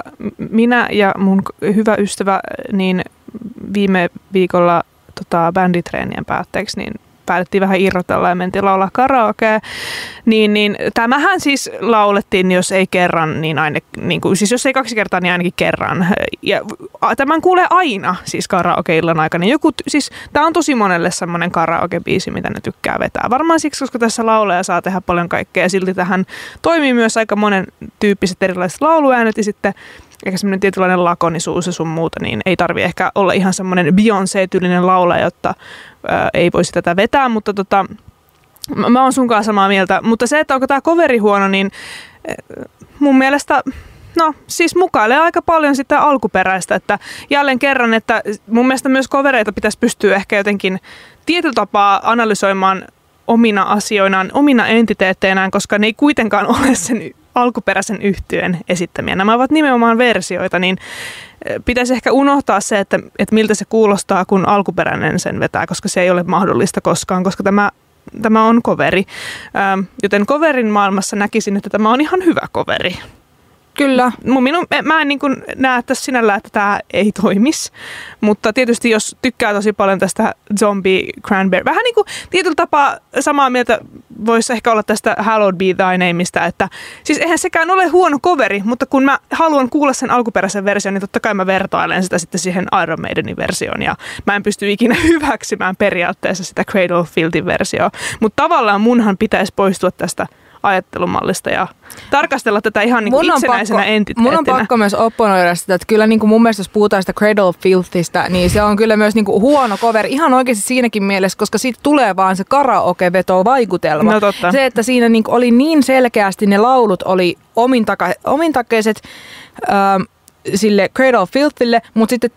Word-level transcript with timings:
minä 0.50 0.88
ja 0.92 1.14
mun 1.18 1.42
hyvä 1.62 1.94
ystävä, 1.98 2.40
niin 2.72 3.02
viime 3.74 4.10
viikolla 4.32 4.82
tota, 5.14 5.52
bänditreenien 5.54 6.24
päätteeksi, 6.24 6.78
niin 6.78 6.94
päätettiin 7.30 7.60
vähän 7.60 7.80
irrotella 7.80 8.28
ja 8.28 8.34
mentiin 8.34 8.64
laulaa 8.64 8.90
karaokea, 8.92 9.60
niin, 10.24 10.54
niin 10.54 10.76
tämähän 10.94 11.40
siis 11.40 11.70
laulettiin, 11.80 12.52
jos 12.52 12.72
ei 12.72 12.86
kerran, 12.86 13.40
niin 13.40 13.58
aina, 13.58 13.80
niin 14.00 14.20
kuin, 14.20 14.36
siis 14.36 14.50
jos 14.50 14.66
ei 14.66 14.72
kaksi 14.72 14.94
kertaa, 14.94 15.20
niin 15.20 15.32
ainakin 15.32 15.52
kerran. 15.56 16.06
Ja 16.42 16.60
tämän 17.16 17.40
kuulee 17.40 17.66
aina 17.70 18.16
siis 18.24 18.48
karaokeillan 18.48 19.20
aikana. 19.20 19.44
Joku, 19.44 19.70
siis 19.88 20.10
tämä 20.32 20.46
on 20.46 20.52
tosi 20.52 20.74
monelle 20.74 21.10
semmoinen 21.10 21.50
karaoke-biisi, 21.50 22.30
mitä 22.30 22.50
ne 22.50 22.60
tykkää 22.62 22.96
vetää. 22.98 23.30
Varmaan 23.30 23.60
siksi, 23.60 23.84
koska 23.84 23.98
tässä 23.98 24.26
lauleja 24.26 24.62
saa 24.62 24.82
tehdä 24.82 25.00
paljon 25.00 25.28
kaikkea 25.28 25.62
ja 25.62 25.70
silti 25.70 25.94
tähän 25.94 26.24
toimii 26.62 26.94
myös 26.94 27.16
aika 27.16 27.36
monen 27.36 27.66
tyyppiset 28.00 28.42
erilaiset 28.42 28.80
lauluäänet 28.80 29.36
ja 29.36 29.44
sitten 29.44 29.74
ehkä 30.26 30.38
semmoinen 30.38 30.60
tietynlainen 30.60 31.04
lakonisuus 31.04 31.66
ja 31.66 31.72
sun 31.72 31.88
muuta, 31.88 32.20
niin 32.22 32.40
ei 32.46 32.56
tarvi 32.56 32.82
ehkä 32.82 33.12
olla 33.14 33.32
ihan 33.32 33.54
semmoinen 33.54 33.94
Beyoncé-tyylinen 33.94 34.86
laulaja, 34.86 35.24
jotta 35.24 35.54
ää, 36.08 36.28
ei 36.34 36.50
voisi 36.54 36.72
tätä 36.72 36.96
vetää, 36.96 37.28
mutta 37.28 37.54
tota, 37.54 37.86
mä, 38.74 38.88
mä 38.88 39.02
oon 39.02 39.12
sunkaan 39.12 39.44
samaa 39.44 39.68
mieltä. 39.68 40.00
Mutta 40.02 40.26
se, 40.26 40.40
että 40.40 40.54
onko 40.54 40.66
tämä 40.66 40.80
coveri 40.80 41.18
huono, 41.18 41.48
niin 41.48 41.70
eh, 42.28 42.36
mun 42.98 43.18
mielestä 43.18 43.62
No 44.16 44.34
siis 44.46 44.76
mukailee 44.76 45.18
aika 45.18 45.42
paljon 45.42 45.76
sitä 45.76 46.00
alkuperäistä, 46.00 46.74
että 46.74 46.98
jälleen 47.30 47.58
kerran, 47.58 47.94
että 47.94 48.22
mun 48.46 48.66
mielestä 48.66 48.88
myös 48.88 49.08
kovereita 49.08 49.52
pitäisi 49.52 49.78
pystyä 49.78 50.16
ehkä 50.16 50.36
jotenkin 50.36 50.80
tietyllä 51.26 51.52
tapaa 51.54 52.00
analysoimaan 52.02 52.84
omina 53.26 53.62
asioinaan, 53.62 54.30
omina 54.32 54.66
entiteetteinään, 54.66 55.50
koska 55.50 55.78
ne 55.78 55.86
ei 55.86 55.94
kuitenkaan 55.94 56.46
ole 56.56 56.74
sen 56.74 57.10
alkuperäisen 57.34 58.02
yhtyön 58.02 58.58
esittämiä. 58.68 59.16
Nämä 59.16 59.34
ovat 59.34 59.50
nimenomaan 59.50 59.98
versioita, 59.98 60.58
niin 60.58 60.78
pitäisi 61.64 61.94
ehkä 61.94 62.12
unohtaa 62.12 62.60
se, 62.60 62.78
että, 62.78 62.98
että 63.18 63.34
miltä 63.34 63.54
se 63.54 63.64
kuulostaa, 63.64 64.24
kun 64.24 64.48
alkuperäinen 64.48 65.18
sen 65.18 65.40
vetää, 65.40 65.66
koska 65.66 65.88
se 65.88 66.00
ei 66.00 66.10
ole 66.10 66.22
mahdollista 66.22 66.80
koskaan, 66.80 67.24
koska 67.24 67.42
tämä 67.42 67.70
Tämä 68.22 68.44
on 68.44 68.62
coveri, 68.62 69.04
Ähm, 69.56 69.80
joten 70.02 70.26
coverin 70.26 70.66
maailmassa 70.66 71.16
näkisin, 71.16 71.56
että 71.56 71.70
tämä 71.70 71.92
on 71.92 72.00
ihan 72.00 72.24
hyvä 72.24 72.48
coveri. 72.54 72.96
Kyllä. 73.80 74.12
Minun, 74.24 74.66
mä 74.82 75.00
en 75.00 75.08
niin 75.08 75.20
näe 75.56 75.82
tässä 75.82 76.04
sinällä, 76.04 76.34
että 76.34 76.48
tämä 76.52 76.80
ei 76.92 77.12
toimisi, 77.12 77.72
mutta 78.20 78.52
tietysti 78.52 78.90
jos 78.90 79.16
tykkää 79.22 79.52
tosi 79.52 79.72
paljon 79.72 79.98
tästä 79.98 80.34
zombie 80.60 81.06
cranberry, 81.26 81.64
vähän 81.64 81.82
niin 81.84 81.94
kuin 81.94 82.04
tietyllä 82.30 82.54
tapaa 82.54 82.96
samaa 83.20 83.50
mieltä 83.50 83.78
voisi 84.26 84.52
ehkä 84.52 84.72
olla 84.72 84.82
tästä 84.82 85.16
Hallowed 85.18 85.56
Be 85.56 85.64
Thy 85.64 85.98
Nameista, 85.98 86.44
että 86.44 86.68
siis 87.04 87.18
eihän 87.18 87.38
sekään 87.38 87.70
ole 87.70 87.86
huono 87.86 88.18
coveri, 88.18 88.62
mutta 88.64 88.86
kun 88.86 89.04
mä 89.04 89.18
haluan 89.32 89.70
kuulla 89.70 89.92
sen 89.92 90.10
alkuperäisen 90.10 90.64
version, 90.64 90.94
niin 90.94 91.00
totta 91.00 91.20
kai 91.20 91.34
mä 91.34 91.46
vertailen 91.46 92.02
sitä 92.02 92.18
sitten 92.18 92.40
siihen 92.40 92.66
Iron 92.82 93.00
Maidenin 93.00 93.36
versioon 93.36 93.82
ja 93.82 93.96
mä 94.26 94.36
en 94.36 94.42
pysty 94.42 94.70
ikinä 94.70 94.94
hyväksymään 95.08 95.76
periaatteessa 95.76 96.44
sitä 96.44 96.64
Cradle 96.64 97.04
Filthin 97.04 97.46
versioa, 97.46 97.90
mutta 98.20 98.42
tavallaan 98.42 98.80
munhan 98.80 99.18
pitäisi 99.18 99.52
poistua 99.56 99.90
tästä 99.90 100.26
ajattelumallista 100.62 101.50
ja 101.50 101.66
tarkastella 102.10 102.60
tätä 102.60 102.82
ihan 102.82 103.04
niin 103.04 103.12
kuin 103.12 103.32
itsenäisenä 103.32 103.78
pakko, 103.78 103.92
entiteettinä. 103.92 104.30
mun 104.30 104.38
on 104.38 104.58
pakko 104.58 104.76
myös 104.76 104.94
opponoida 104.94 105.54
sitä, 105.54 105.74
että 105.74 105.86
kyllä 105.86 106.06
niin 106.06 106.20
kuin 106.20 106.30
mun 106.30 106.42
mielestä 106.42 106.60
jos 106.60 106.68
puhutaan 106.68 107.02
sitä 107.02 107.12
Cradle 107.12 107.42
of 107.42 107.56
Filthistä, 107.60 108.28
niin 108.28 108.50
se 108.50 108.62
on 108.62 108.76
kyllä 108.76 108.96
myös 108.96 109.14
niin 109.14 109.24
kuin 109.24 109.42
huono 109.42 109.76
cover 109.76 110.06
ihan 110.06 110.34
oikeasti 110.34 110.62
siinäkin 110.62 111.04
mielessä, 111.04 111.38
koska 111.38 111.58
siitä 111.58 111.80
tulee 111.82 112.16
vaan 112.16 112.36
se 112.36 112.44
karaoke-veto 112.44 113.44
vaikutelma. 113.44 114.12
No 114.12 114.20
totta. 114.20 114.52
Se, 114.52 114.66
että 114.66 114.82
siinä 114.82 115.08
niin 115.08 115.24
kuin 115.24 115.34
oli 115.34 115.50
niin 115.50 115.82
selkeästi 115.82 116.46
ne 116.46 116.58
laulut 116.58 117.02
oli 117.02 117.36
omintaka, 117.56 118.12
omintakeiset 118.24 119.02
ähm, 119.70 120.02
sille 120.54 120.88
Cradle 120.96 121.18
of 121.18 121.30
Filthille, 121.30 121.82
mutta 121.94 122.12
sitten 122.12 122.30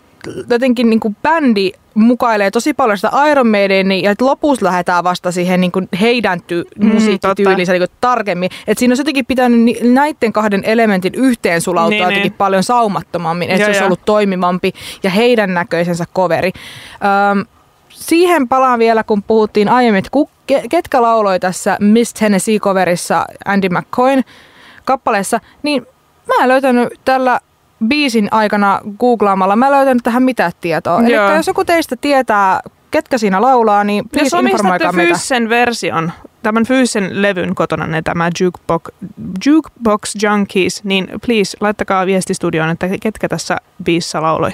jotenkin 0.50 0.90
niin 0.90 1.00
kuin 1.00 1.16
bändi 1.22 1.72
mukailee 1.94 2.50
tosi 2.50 2.74
paljon 2.74 2.98
sitä 2.98 3.10
Iron 3.30 3.48
Maidenia 3.48 4.04
ja 4.04 4.10
että 4.10 4.24
lopussa 4.24 4.66
lähdetään 4.66 5.04
vasta 5.04 5.32
siihen 5.32 5.60
niin 5.60 5.72
kuin 5.72 5.88
heidän 6.00 6.40
ty- 6.40 6.68
Mm, 6.84 6.94
musiikkityyliin 6.94 7.68
niin 7.68 7.88
tarkemmin. 8.00 8.50
Et 8.66 8.78
siinä 8.78 8.90
olisi 8.92 9.00
jotenkin 9.00 9.26
pitänyt 9.26 9.76
näiden 9.82 10.32
kahden 10.32 10.64
elementin 10.64 11.14
yhteen 11.16 11.60
sulautua 11.60 11.90
Niin, 11.90 11.98
niin, 11.98 12.02
jotenkin 12.04 12.30
niin. 12.30 12.38
paljon 12.38 12.62
saumattomammin, 12.62 13.50
että 13.50 13.64
se 13.64 13.66
olisi 13.66 13.84
ollut 13.84 14.04
toimivampi 14.04 14.72
ja 15.02 15.10
heidän 15.10 15.54
näköisensä 15.54 16.04
coveri. 16.14 16.50
Öm, 17.32 17.44
siihen 17.88 18.48
palaan 18.48 18.78
vielä, 18.78 19.04
kun 19.04 19.22
puhuttiin 19.22 19.68
aiemmin, 19.68 19.98
että 19.98 20.10
ke- 20.52 20.66
ketkä 20.70 21.02
lauloi 21.02 21.40
tässä 21.40 21.76
Miss 21.80 22.14
Tennessee-coverissa 22.14 23.24
Andy 23.44 23.68
McCoyn 23.68 24.24
kappaleessa, 24.84 25.40
niin 25.62 25.86
mä 26.26 26.42
en 26.42 26.48
löytänyt 26.48 26.88
tällä 27.04 27.40
biisin 27.88 28.28
aikana 28.30 28.80
googlaamalla, 28.98 29.56
mä 29.56 29.66
en 29.66 29.72
löytänyt 29.72 30.02
tähän 30.02 30.22
mitään 30.22 30.52
tietoa. 30.60 31.00
Eli 31.00 31.36
jos 31.36 31.46
joku 31.46 31.64
teistä 31.64 31.96
tietää, 31.96 32.60
ketkä 32.90 33.18
siinä 33.18 33.40
laulaa, 33.42 33.84
niin 33.84 34.04
Jos 34.04 34.10
please 34.12 34.36
omistatte 34.36 34.62
informoikaa 34.62 34.92
meitä. 34.92 35.08
fyysisen 35.14 35.48
version, 35.48 36.12
tämän 36.42 36.64
fyysisen 36.66 37.22
levyn 37.22 37.54
kotona, 37.54 37.86
ne 37.86 38.02
tämä 38.02 38.30
Jukebox, 38.40 38.82
Jukebox 39.46 40.14
Junkies, 40.22 40.84
niin 40.84 41.08
please 41.26 41.56
laittakaa 41.60 42.06
viestistudioon, 42.06 42.70
että 42.70 42.88
ketkä 43.00 43.28
tässä 43.28 43.56
biisissä 43.84 44.22
lauloi. 44.22 44.50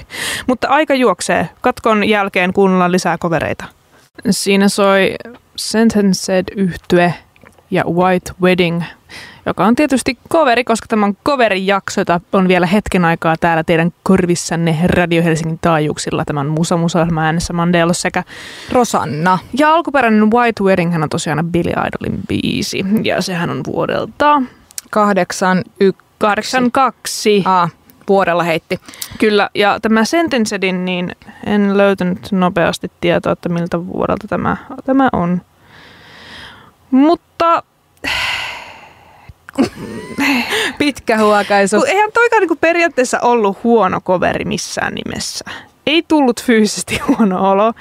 Mutta 0.47 0.67
aika 0.67 0.93
juoksee. 0.93 1.49
Katkon 1.61 2.09
jälkeen 2.09 2.53
kuunnellaan 2.53 2.91
lisää 2.91 3.17
kovereita. 3.17 3.65
Siinä 4.29 4.69
soi 4.69 5.15
Sentenced 5.55 6.43
yhtye 6.55 7.13
ja 7.71 7.83
White 7.85 8.31
Wedding, 8.41 8.81
joka 9.45 9.65
on 9.65 9.75
tietysti 9.75 10.17
coveri, 10.29 10.63
koska 10.63 10.87
tämä 10.87 11.05
on 11.05 11.17
coverin 11.25 11.67
jakso, 11.67 12.01
jota 12.01 12.21
on 12.33 12.47
vielä 12.47 12.65
hetken 12.65 13.05
aikaa 13.05 13.35
täällä 13.39 13.63
teidän 13.63 13.91
korvissanne 14.03 14.77
Radio 14.85 15.23
Helsingin 15.23 15.59
taajuuksilla. 15.61 16.25
Tämän 16.25 16.47
Musa 16.47 16.77
Musa 16.77 17.07
äänessä 17.19 17.53
Mandelos 17.53 18.01
sekä 18.01 18.23
Rosanna. 18.71 19.39
ja 19.59 19.73
alkuperäinen 19.73 20.31
White 20.31 20.63
Wedding 20.63 20.91
hän 20.91 21.03
on 21.03 21.09
tosiaan 21.09 21.51
Billy 21.51 21.71
Idolin 21.71 22.19
biisi. 22.27 22.85
Ja 23.03 23.21
sehän 23.21 23.49
on 23.49 23.61
vuodelta 23.65 24.41
Kahdeksan, 24.89 25.63
yksi. 25.79 26.11
82. 26.21 27.43
Ah, 27.45 27.71
vuorella 28.09 28.43
heitti. 28.43 28.79
Kyllä, 29.19 29.49
ja 29.55 29.79
tämä 29.81 30.05
Sentencedin, 30.05 30.85
niin 30.85 31.11
en 31.45 31.77
löytänyt 31.77 32.31
nopeasti 32.31 32.91
tietoa, 33.01 33.33
että 33.33 33.49
miltä 33.49 33.85
vuodelta 33.85 34.27
tämä, 34.27 34.57
tämä 34.85 35.09
on. 35.13 35.41
Mutta 36.91 37.63
Pitkä 40.77 41.17
huokaisu. 41.17 41.77
kun 41.77 41.87
eihän 41.87 42.11
toikaan 42.13 42.39
niinku 42.41 42.55
periaatteessa 42.55 43.19
ollut 43.21 43.63
huono 43.63 44.01
coveri 44.01 44.45
missään 44.45 44.93
nimessä. 44.93 45.45
Ei 45.87 46.03
tullut 46.07 46.43
fyysisesti 46.43 47.01
huono 47.07 47.51
olo. 47.51 47.73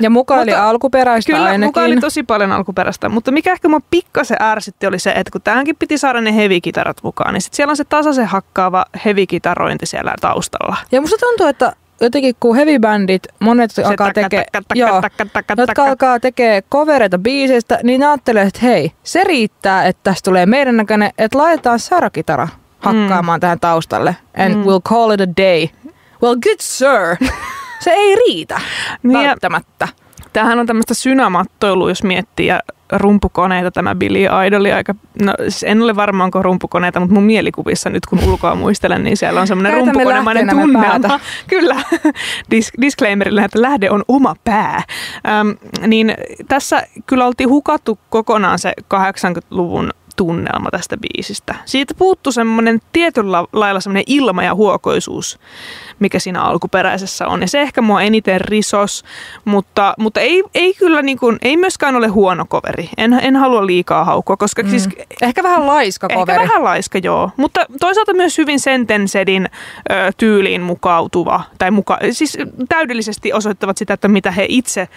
Ja 0.00 0.10
mukaan 0.10 0.40
oli 0.42 0.54
alkuperäistä 0.54 1.32
Kyllä, 1.32 1.44
ainakin. 1.44 1.68
mukaan 1.68 1.86
oli 1.86 1.96
tosi 2.00 2.22
paljon 2.22 2.52
alkuperäistä, 2.52 3.08
mutta 3.08 3.30
mikä 3.32 3.52
ehkä 3.52 3.68
mua 3.68 3.80
pikkasen 3.90 4.36
ärsytti 4.42 4.86
oli 4.86 4.98
se, 4.98 5.10
että 5.10 5.30
kun 5.30 5.42
tähänkin 5.42 5.76
piti 5.76 5.98
saada 5.98 6.20
ne 6.20 6.36
hevikitarat 6.36 6.96
mukaan, 7.02 7.34
niin 7.34 7.42
sit 7.42 7.54
siellä 7.54 7.70
on 7.70 7.76
se 7.76 7.84
tasaisen 7.84 8.26
hakkaava 8.26 8.84
hevikitarointi 9.04 9.86
siellä 9.86 10.14
taustalla. 10.20 10.76
Ja 10.92 11.00
musta 11.00 11.16
tuntuu, 11.20 11.46
että 11.46 11.72
jotenkin 12.00 12.34
kun 12.40 12.56
heavy-bändit, 12.56 13.22
monet 13.40 13.70
Se 13.70 13.84
alkaa 13.84 14.12
tekee, 14.12 14.44
joo, 14.74 15.00
takka, 15.00 15.26
takka, 15.32 15.54
jotka 15.58 15.66
takka. 15.66 15.84
alkaa 15.90 16.20
tekee 16.20 16.62
covereita 16.62 17.18
biiseistä, 17.18 17.78
niin 17.82 18.00
ne 18.00 18.06
ajattelee, 18.06 18.42
että 18.42 18.60
hei, 18.62 18.92
se 19.02 19.24
riittää, 19.24 19.84
että 19.84 20.00
tästä 20.04 20.30
tulee 20.30 20.46
meidän 20.46 20.76
näköinen, 20.76 21.10
että 21.18 21.38
laitetaan 21.38 21.78
sarakitara 21.78 22.48
hakkaamaan 22.78 23.40
tähän 23.40 23.60
taustalle. 23.60 24.16
And 24.36 24.54
Mm. 24.54 24.62
we'll 24.62 24.82
call 24.88 25.10
it 25.10 25.20
a 25.20 25.26
day. 25.36 25.68
Well, 26.22 26.34
good 26.36 26.60
sir. 26.60 27.16
se 27.84 27.90
ei 27.90 28.14
riitä 28.16 28.60
Niin 29.02 29.28
välttämättä. 29.28 29.88
Tämähän 30.32 30.58
on 30.58 30.66
tämmöistä 30.66 30.94
synamattoilua, 30.94 31.88
jos 31.88 32.02
miettii, 32.02 32.46
ja 32.46 32.60
rumpukoneita 32.94 33.70
tämä 33.70 33.94
Billy 33.94 34.18
Idol. 34.46 34.64
Aika, 34.64 34.94
no 35.22 35.34
siis 35.42 35.62
en 35.62 35.82
ole 35.82 35.96
varma, 35.96 36.24
onko 36.24 36.42
rumpukoneita, 36.42 37.00
mutta 37.00 37.14
mun 37.14 37.22
mielikuvissa 37.22 37.90
nyt 37.90 38.06
kun 38.06 38.24
ulkoa 38.24 38.54
muistelen, 38.54 39.04
niin 39.04 39.16
siellä 39.16 39.40
on 39.40 39.46
semmoinen 39.46 39.74
rumpukonemainen 39.74 40.48
tunnelma. 40.50 41.20
Kyllä, 41.50 41.76
Dis- 42.54 42.80
disclaimerilla, 42.80 43.44
että 43.44 43.62
lähde 43.62 43.90
on 43.90 44.02
oma 44.08 44.34
pää. 44.44 44.82
Öm, 45.40 45.56
niin 45.86 46.14
tässä 46.48 46.82
kyllä 47.06 47.26
oltiin 47.26 47.48
hukattu 47.48 47.98
kokonaan 48.10 48.58
se 48.58 48.72
80-luvun 48.94 49.90
tunnelma 50.16 50.70
tästä 50.70 50.96
biisistä. 50.96 51.54
Siitä 51.64 51.94
puuttu 51.94 52.32
semmoinen 52.32 52.80
tietyllä 52.92 53.44
lailla 53.52 53.80
semmoinen 53.80 54.04
ilma 54.06 54.42
ja 54.42 54.54
huokoisuus, 54.54 55.38
mikä 55.98 56.18
siinä 56.18 56.42
alkuperäisessä 56.42 57.26
on. 57.26 57.40
Ja 57.40 57.48
se 57.48 57.62
ehkä 57.62 57.82
mua 57.82 58.02
eniten 58.02 58.40
risos, 58.40 59.04
mutta, 59.44 59.94
mutta 59.98 60.20
ei, 60.20 60.44
ei 60.54 60.74
kyllä 60.74 61.02
niin 61.02 61.18
kuin, 61.18 61.38
ei 61.42 61.56
myöskään 61.56 61.96
ole 61.96 62.08
huono 62.08 62.44
coveri. 62.44 62.88
En, 62.96 63.12
en 63.22 63.36
halua 63.36 63.66
liikaa 63.66 64.04
haukua, 64.04 64.36
koska 64.36 64.62
mm. 64.62 64.68
siis 64.68 64.88
Ehkä 65.22 65.42
vähän 65.42 65.66
laiska 65.66 66.06
Ehkä 66.10 66.20
coveri. 66.20 66.48
vähän 66.48 66.64
laiska, 66.64 66.98
joo. 66.98 67.30
Mutta 67.36 67.66
toisaalta 67.80 68.14
myös 68.14 68.38
hyvin 68.38 68.60
Sentensedin 68.60 69.48
ö, 69.90 70.12
tyyliin 70.16 70.62
mukautuva, 70.62 71.42
tai 71.58 71.70
muka, 71.70 71.98
siis 72.10 72.38
täydellisesti 72.68 73.32
osoittavat 73.32 73.78
sitä, 73.78 73.94
että 73.94 74.08
mitä 74.08 74.30
he 74.30 74.46
itse 74.48 74.88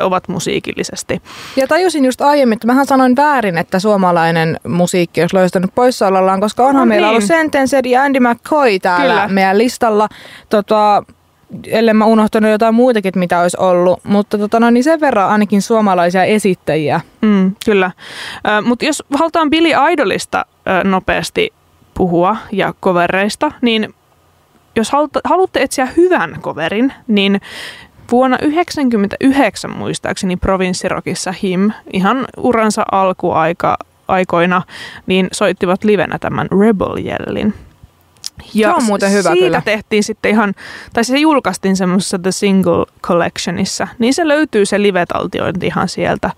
ö, 0.00 0.04
ovat 0.04 0.28
musiikillisesti. 0.28 1.22
Ja 1.56 1.66
tajusin 1.66 2.04
just 2.04 2.20
aiemmin, 2.20 2.56
että 2.56 2.66
mähän 2.66 2.86
sanoin 2.86 3.16
väärin, 3.16 3.58
että 3.58 3.78
suomalainen 3.78 4.55
musiikki 4.68 5.20
olisi 5.20 5.36
loistanut 5.36 5.74
poissaolollaan, 5.74 6.40
koska 6.40 6.62
onhan 6.62 6.80
No 6.80 6.86
meillä 6.86 7.06
niin. 7.06 7.16
ollut 7.16 7.28
Sentenced 7.28 7.84
ja 7.84 8.02
Andy 8.02 8.20
McCoy 8.20 8.78
täällä 8.78 9.14
Kyllä. 9.14 9.28
meidän 9.28 9.58
listalla. 9.58 10.08
Tota, 10.48 11.02
ellei 11.66 11.94
mä 11.94 12.04
unohtanut 12.04 12.50
jotain 12.50 12.74
muitakin, 12.74 13.12
mitä 13.16 13.40
olisi 13.40 13.56
ollut. 13.60 14.00
Mutta 14.04 14.38
tota, 14.38 14.60
no, 14.60 14.70
niin 14.70 14.84
sen 14.84 15.00
verran 15.00 15.28
ainakin 15.28 15.62
suomalaisia 15.62 16.24
esittäjiä. 16.24 17.00
Mm, 17.20 17.54
kyllä. 17.64 17.90
Mutta 18.64 18.84
jos 18.84 19.02
halutaan 19.14 19.50
Billy 19.50 19.68
Idolista 19.92 20.46
nopeasti 20.84 21.52
puhua 21.94 22.36
ja 22.52 22.74
covereista, 22.82 23.52
niin 23.62 23.94
jos 24.76 24.90
haluta, 24.90 25.20
haluatte 25.24 25.62
etsiä 25.62 25.88
hyvän 25.96 26.36
coverin, 26.40 26.92
niin 27.08 27.40
vuonna 28.12 28.38
1999 28.38 29.70
muistaakseni 29.70 30.36
Provinssirokissa 30.36 31.32
Him, 31.42 31.70
ihan 31.92 32.24
uransa 32.36 32.82
alkuaika 32.92 33.76
aikoina, 34.08 34.62
niin 35.06 35.28
soittivat 35.32 35.84
livenä 35.84 36.18
tämän 36.18 36.48
Rebel 36.60 36.96
Yellin. 36.96 37.54
Ja 38.54 38.68
Se 38.68 38.74
on 38.74 38.84
muuten 38.84 39.12
hyvä 39.12 39.30
siitä 39.30 39.46
kyllä. 39.46 39.62
tehtiin 39.64 40.04
sitten 40.04 40.30
ihan, 40.30 40.54
tai 40.92 41.04
se 41.04 41.18
julkaistiin 41.18 41.76
semmoisessa 41.76 42.18
The 42.18 42.32
Single 42.32 42.84
Collectionissa, 43.02 43.88
niin 43.98 44.14
se 44.14 44.28
löytyy 44.28 44.66
se 44.66 44.82
live-taltiointi 44.82 45.66
ihan 45.66 45.88
sieltä. 45.88 46.30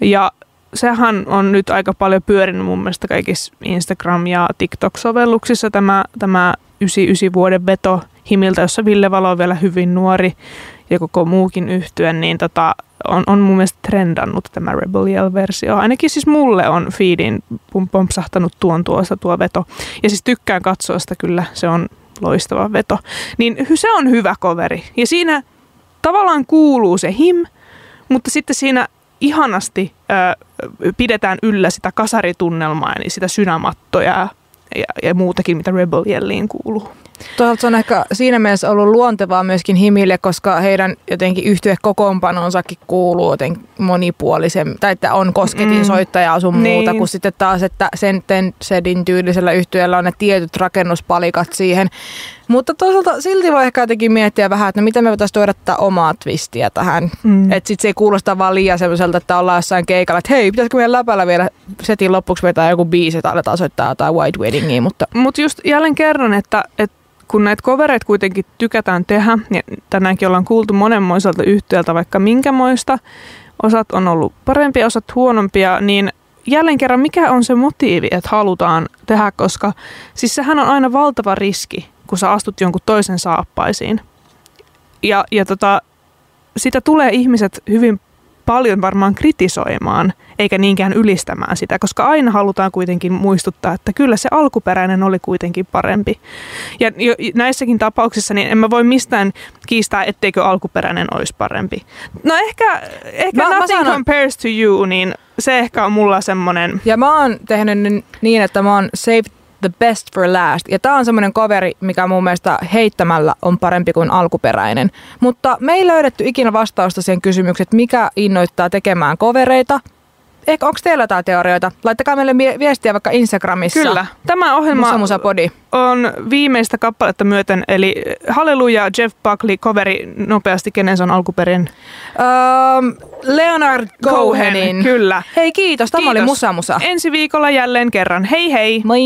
Ja 0.00 0.32
sehän 0.74 1.24
on 1.26 1.52
nyt 1.52 1.70
aika 1.70 1.92
paljon 1.92 2.22
pyörinyt 2.22 2.64
mun 2.64 2.78
mielestä 2.78 3.08
kaikissa 3.08 3.52
Instagram- 3.64 4.28
ja 4.28 4.48
TikTok-sovelluksissa 4.58 5.70
tämä, 5.72 6.04
tämä 6.18 6.54
99 6.80 7.32
vuoden 7.32 7.66
veto 7.66 8.00
Himiltä, 8.30 8.60
jossa 8.60 8.84
Ville 8.84 9.10
Valo 9.10 9.30
on 9.30 9.38
vielä 9.38 9.54
hyvin 9.54 9.94
nuori 9.94 10.32
ja 10.90 10.98
koko 10.98 11.24
muukin 11.24 11.68
yhtyen, 11.68 12.20
niin 12.20 12.38
tota, 12.38 12.74
on, 13.08 13.22
on 13.26 13.40
mun 13.40 13.56
mielestä 13.56 13.78
trendannut 13.82 14.48
tämä 14.52 14.72
Rebel 14.72 15.06
Yell-versio. 15.06 15.76
Ainakin 15.76 16.10
siis 16.10 16.26
mulle 16.26 16.68
on 16.68 16.86
feedin 16.92 17.42
pom- 17.72 17.88
pompsahtanut 17.88 18.52
tuon 18.60 18.84
tuosta 18.84 19.16
tuo 19.16 19.38
veto. 19.38 19.66
Ja 20.02 20.08
siis 20.08 20.22
tykkään 20.22 20.62
katsoa 20.62 20.98
sitä 20.98 21.14
kyllä, 21.18 21.44
se 21.52 21.68
on 21.68 21.86
loistava 22.20 22.72
veto. 22.72 22.98
Niin 23.38 23.66
se 23.74 23.90
on 23.92 24.10
hyvä 24.10 24.34
coveri. 24.40 24.84
Ja 24.96 25.06
siinä 25.06 25.42
tavallaan 26.02 26.46
kuuluu 26.46 26.98
se 26.98 27.14
him, 27.18 27.36
mutta 28.08 28.30
sitten 28.30 28.56
siinä 28.56 28.88
ihanasti 29.20 29.92
ö, 30.10 30.92
pidetään 30.96 31.38
yllä 31.42 31.70
sitä 31.70 31.92
kasaritunnelmaa, 31.94 32.92
eli 32.92 33.10
sitä 33.10 33.28
synämattoja 33.28 34.28
ja, 34.76 34.84
ja 35.02 35.14
muutakin, 35.14 35.56
mitä 35.56 35.70
Rebel 35.70 36.02
Yelliin 36.06 36.48
kuuluu. 36.48 36.88
Toisaalta 37.36 37.60
se 37.60 37.66
on 37.66 37.74
ehkä 37.74 38.04
siinä 38.12 38.38
mielessä 38.38 38.70
ollut 38.70 38.88
luontevaa 38.88 39.44
myöskin 39.44 39.76
Himille, 39.76 40.18
koska 40.18 40.60
heidän 40.60 40.96
jotenkin 41.10 41.44
yhtye 41.44 41.76
kokoonpanonsakin 41.82 42.78
kuuluu 42.86 43.30
jotenkin 43.32 43.68
monipuolisen, 43.78 44.74
tai 44.80 44.92
että 44.92 45.14
on 45.14 45.32
kosketinsoittajaa 45.32 46.40
sun 46.40 46.62
Niin. 46.62 46.74
muuta, 46.74 46.94
kun 46.98 47.08
sitten 47.08 47.32
taas, 47.38 47.62
että 47.62 47.88
Sentensedin 47.96 49.04
tyylisellä 49.04 49.52
yhtyöllä 49.52 49.98
on 49.98 50.04
ne 50.04 50.12
tietyt 50.18 50.56
rakennuspalikat 50.56 51.52
siihen. 51.52 51.88
Mutta 52.48 52.74
toisaalta 52.74 53.20
silti 53.20 53.52
voi 53.52 53.64
ehkä 53.64 53.80
jotenkin 53.80 54.12
miettiä 54.12 54.50
vähän, 54.50 54.68
että 54.68 54.80
no 54.80 54.84
miten 54.84 55.04
me 55.04 55.10
voitaisiin 55.10 55.34
tuoda 55.34 55.54
tätä 55.54 55.76
omaa 55.76 56.14
twistiä 56.14 56.70
tähän. 56.70 57.10
Mm. 57.22 57.52
Että 57.52 57.68
sitten 57.68 57.82
se 57.82 57.88
ei 57.88 57.94
kuulosta 57.94 58.38
vaan 58.38 58.54
liian 58.54 58.78
semmoiselta, 58.78 59.18
että 59.18 59.38
ollaan 59.38 59.58
jossain 59.58 59.86
keikalla, 59.86 60.18
että 60.18 60.34
hei, 60.34 60.50
pitäisikö 60.50 60.76
meidän 60.76 60.92
läpällä 60.92 61.26
vielä 61.26 61.50
setin 61.82 62.12
lopuksi 62.12 62.42
vetää 62.42 62.70
joku 62.70 62.84
biisi, 62.84 63.18
että 63.18 63.30
aletaan 63.30 63.58
soittaa 63.58 63.88
jotain 63.88 64.14
White 64.14 64.38
Weddingia, 64.38 64.82
mutta 64.82 65.06
Mutta 65.14 65.40
just 65.40 65.60
jälleen 65.64 65.94
kerran, 65.94 66.34
että, 66.34 66.64
että 66.78 66.96
kun 67.28 67.44
näitä 67.44 67.62
covereita 67.62 68.06
kuitenkin 68.06 68.44
tykätään 68.58 69.04
tehdä, 69.04 69.38
ja 69.50 69.62
tänäänkin 69.90 70.28
ollaan 70.28 70.44
kuultu 70.44 70.74
monenmoiselta 70.74 71.42
yhtiöltä 71.42 71.94
vaikka 71.94 72.18
minkämoista, 72.18 72.98
osat 73.62 73.92
on 73.92 74.08
ollut 74.08 74.32
parempia, 74.44 74.86
osat 74.86 75.14
huonompia, 75.14 75.80
niin 75.80 76.12
jälleen 76.46 76.78
kerran 76.78 77.00
mikä 77.00 77.30
on 77.32 77.44
se 77.44 77.54
motiivi, 77.54 78.08
että 78.10 78.30
halutaan 78.32 78.88
tehdä, 79.06 79.32
koska 79.36 79.72
siis 80.14 80.34
sehän 80.34 80.58
on 80.58 80.68
aina 80.68 80.92
valtava 80.92 81.34
riski, 81.34 81.93
kun 82.06 82.18
sä 82.18 82.30
astut 82.32 82.60
jonkun 82.60 82.80
toisen 82.86 83.18
saappaisiin. 83.18 84.00
Ja, 85.02 85.24
ja 85.32 85.44
tota, 85.44 85.82
sitä 86.56 86.80
tulee 86.80 87.10
ihmiset 87.12 87.62
hyvin 87.68 88.00
paljon 88.46 88.80
varmaan 88.80 89.14
kritisoimaan, 89.14 90.12
eikä 90.38 90.58
niinkään 90.58 90.92
ylistämään 90.92 91.56
sitä, 91.56 91.78
koska 91.78 92.04
aina 92.04 92.30
halutaan 92.30 92.70
kuitenkin 92.72 93.12
muistuttaa, 93.12 93.72
että 93.72 93.92
kyllä 93.92 94.16
se 94.16 94.28
alkuperäinen 94.32 95.02
oli 95.02 95.18
kuitenkin 95.18 95.66
parempi. 95.66 96.20
Ja 96.80 96.90
näissäkin 97.34 97.78
tapauksissa 97.78 98.34
niin 98.34 98.48
en 98.48 98.58
mä 98.58 98.70
voi 98.70 98.84
mistään 98.84 99.32
kiistää, 99.66 100.04
etteikö 100.04 100.44
alkuperäinen 100.44 101.06
olisi 101.14 101.34
parempi. 101.38 101.82
No 102.22 102.34
ehkä, 102.34 102.80
ehkä 103.04 103.42
Mä- 103.42 103.48
mä 103.48 103.58
Nothing 103.58 103.78
sanon- 103.80 103.92
Compares 103.94 104.36
to 104.36 104.48
You, 104.48 104.84
niin 104.84 105.14
se 105.38 105.58
ehkä 105.58 105.84
on 105.84 105.92
mulla 105.92 106.20
semmoinen... 106.20 106.80
Ja 106.84 106.96
mä 106.96 107.20
oon 107.22 107.36
tehnyt 107.48 107.78
nyt 107.78 108.04
niin, 108.20 108.42
että 108.42 108.62
mä 108.62 108.74
oon 108.74 108.88
saved 108.94 109.24
the 109.70 109.78
best 109.78 110.14
for 110.14 110.32
last. 110.32 110.68
Ja 110.68 110.78
tää 110.78 110.94
on 110.94 111.04
semmoinen 111.04 111.32
coveri, 111.32 111.72
mikä 111.80 112.06
mun 112.06 112.24
mielestä 112.24 112.58
heittämällä 112.72 113.34
on 113.42 113.58
parempi 113.58 113.92
kuin 113.92 114.10
alkuperäinen. 114.10 114.90
Mutta 115.20 115.56
me 115.60 115.72
ei 115.72 115.86
löydetty 115.86 116.24
ikinä 116.26 116.52
vastausta 116.52 117.02
siihen 117.02 117.20
kysymykseen, 117.20 117.64
että 117.64 117.76
mikä 117.76 118.10
innoittaa 118.16 118.70
tekemään 118.70 119.18
covereita. 119.18 119.80
Ehkä 120.46 120.66
onko 120.66 120.78
teillä 120.82 121.02
jotain 121.02 121.24
teorioita? 121.24 121.72
Laittakaa 121.84 122.16
meille 122.16 122.38
viestiä 122.58 122.92
vaikka 122.94 123.10
Instagramissa. 123.10 123.80
Kyllä. 123.80 124.06
Tämä 124.26 124.56
ohjelma 124.56 124.86
Musa 124.86 124.98
Musa 124.98 125.18
Podi. 125.18 125.50
on 125.72 126.12
viimeistä 126.30 126.78
kappaletta 126.78 127.24
myöten, 127.24 127.64
eli 127.68 127.94
Halleluja 128.28 128.90
Jeff 128.98 129.16
Buckley 129.22 129.56
coveri 129.56 130.14
nopeasti, 130.16 130.70
kenen 130.72 130.96
se 130.96 131.02
on 131.02 131.10
alkuperin. 131.10 131.68
Öö, 132.20 132.24
Leonard 133.22 133.88
Cohenin. 134.04 134.82
Kyllä. 134.82 135.22
Hei 135.36 135.52
kiitos, 135.52 135.90
tämä 135.90 136.10
oli 136.10 136.18
Kiitos. 136.18 136.30
Musa 136.30 136.52
Musa. 136.52 136.80
Ensi 136.82 137.12
viikolla 137.12 137.50
jälleen 137.50 137.90
kerran. 137.90 138.24
Hei 138.24 138.52
hei! 138.52 138.82
Moi! 138.84 139.00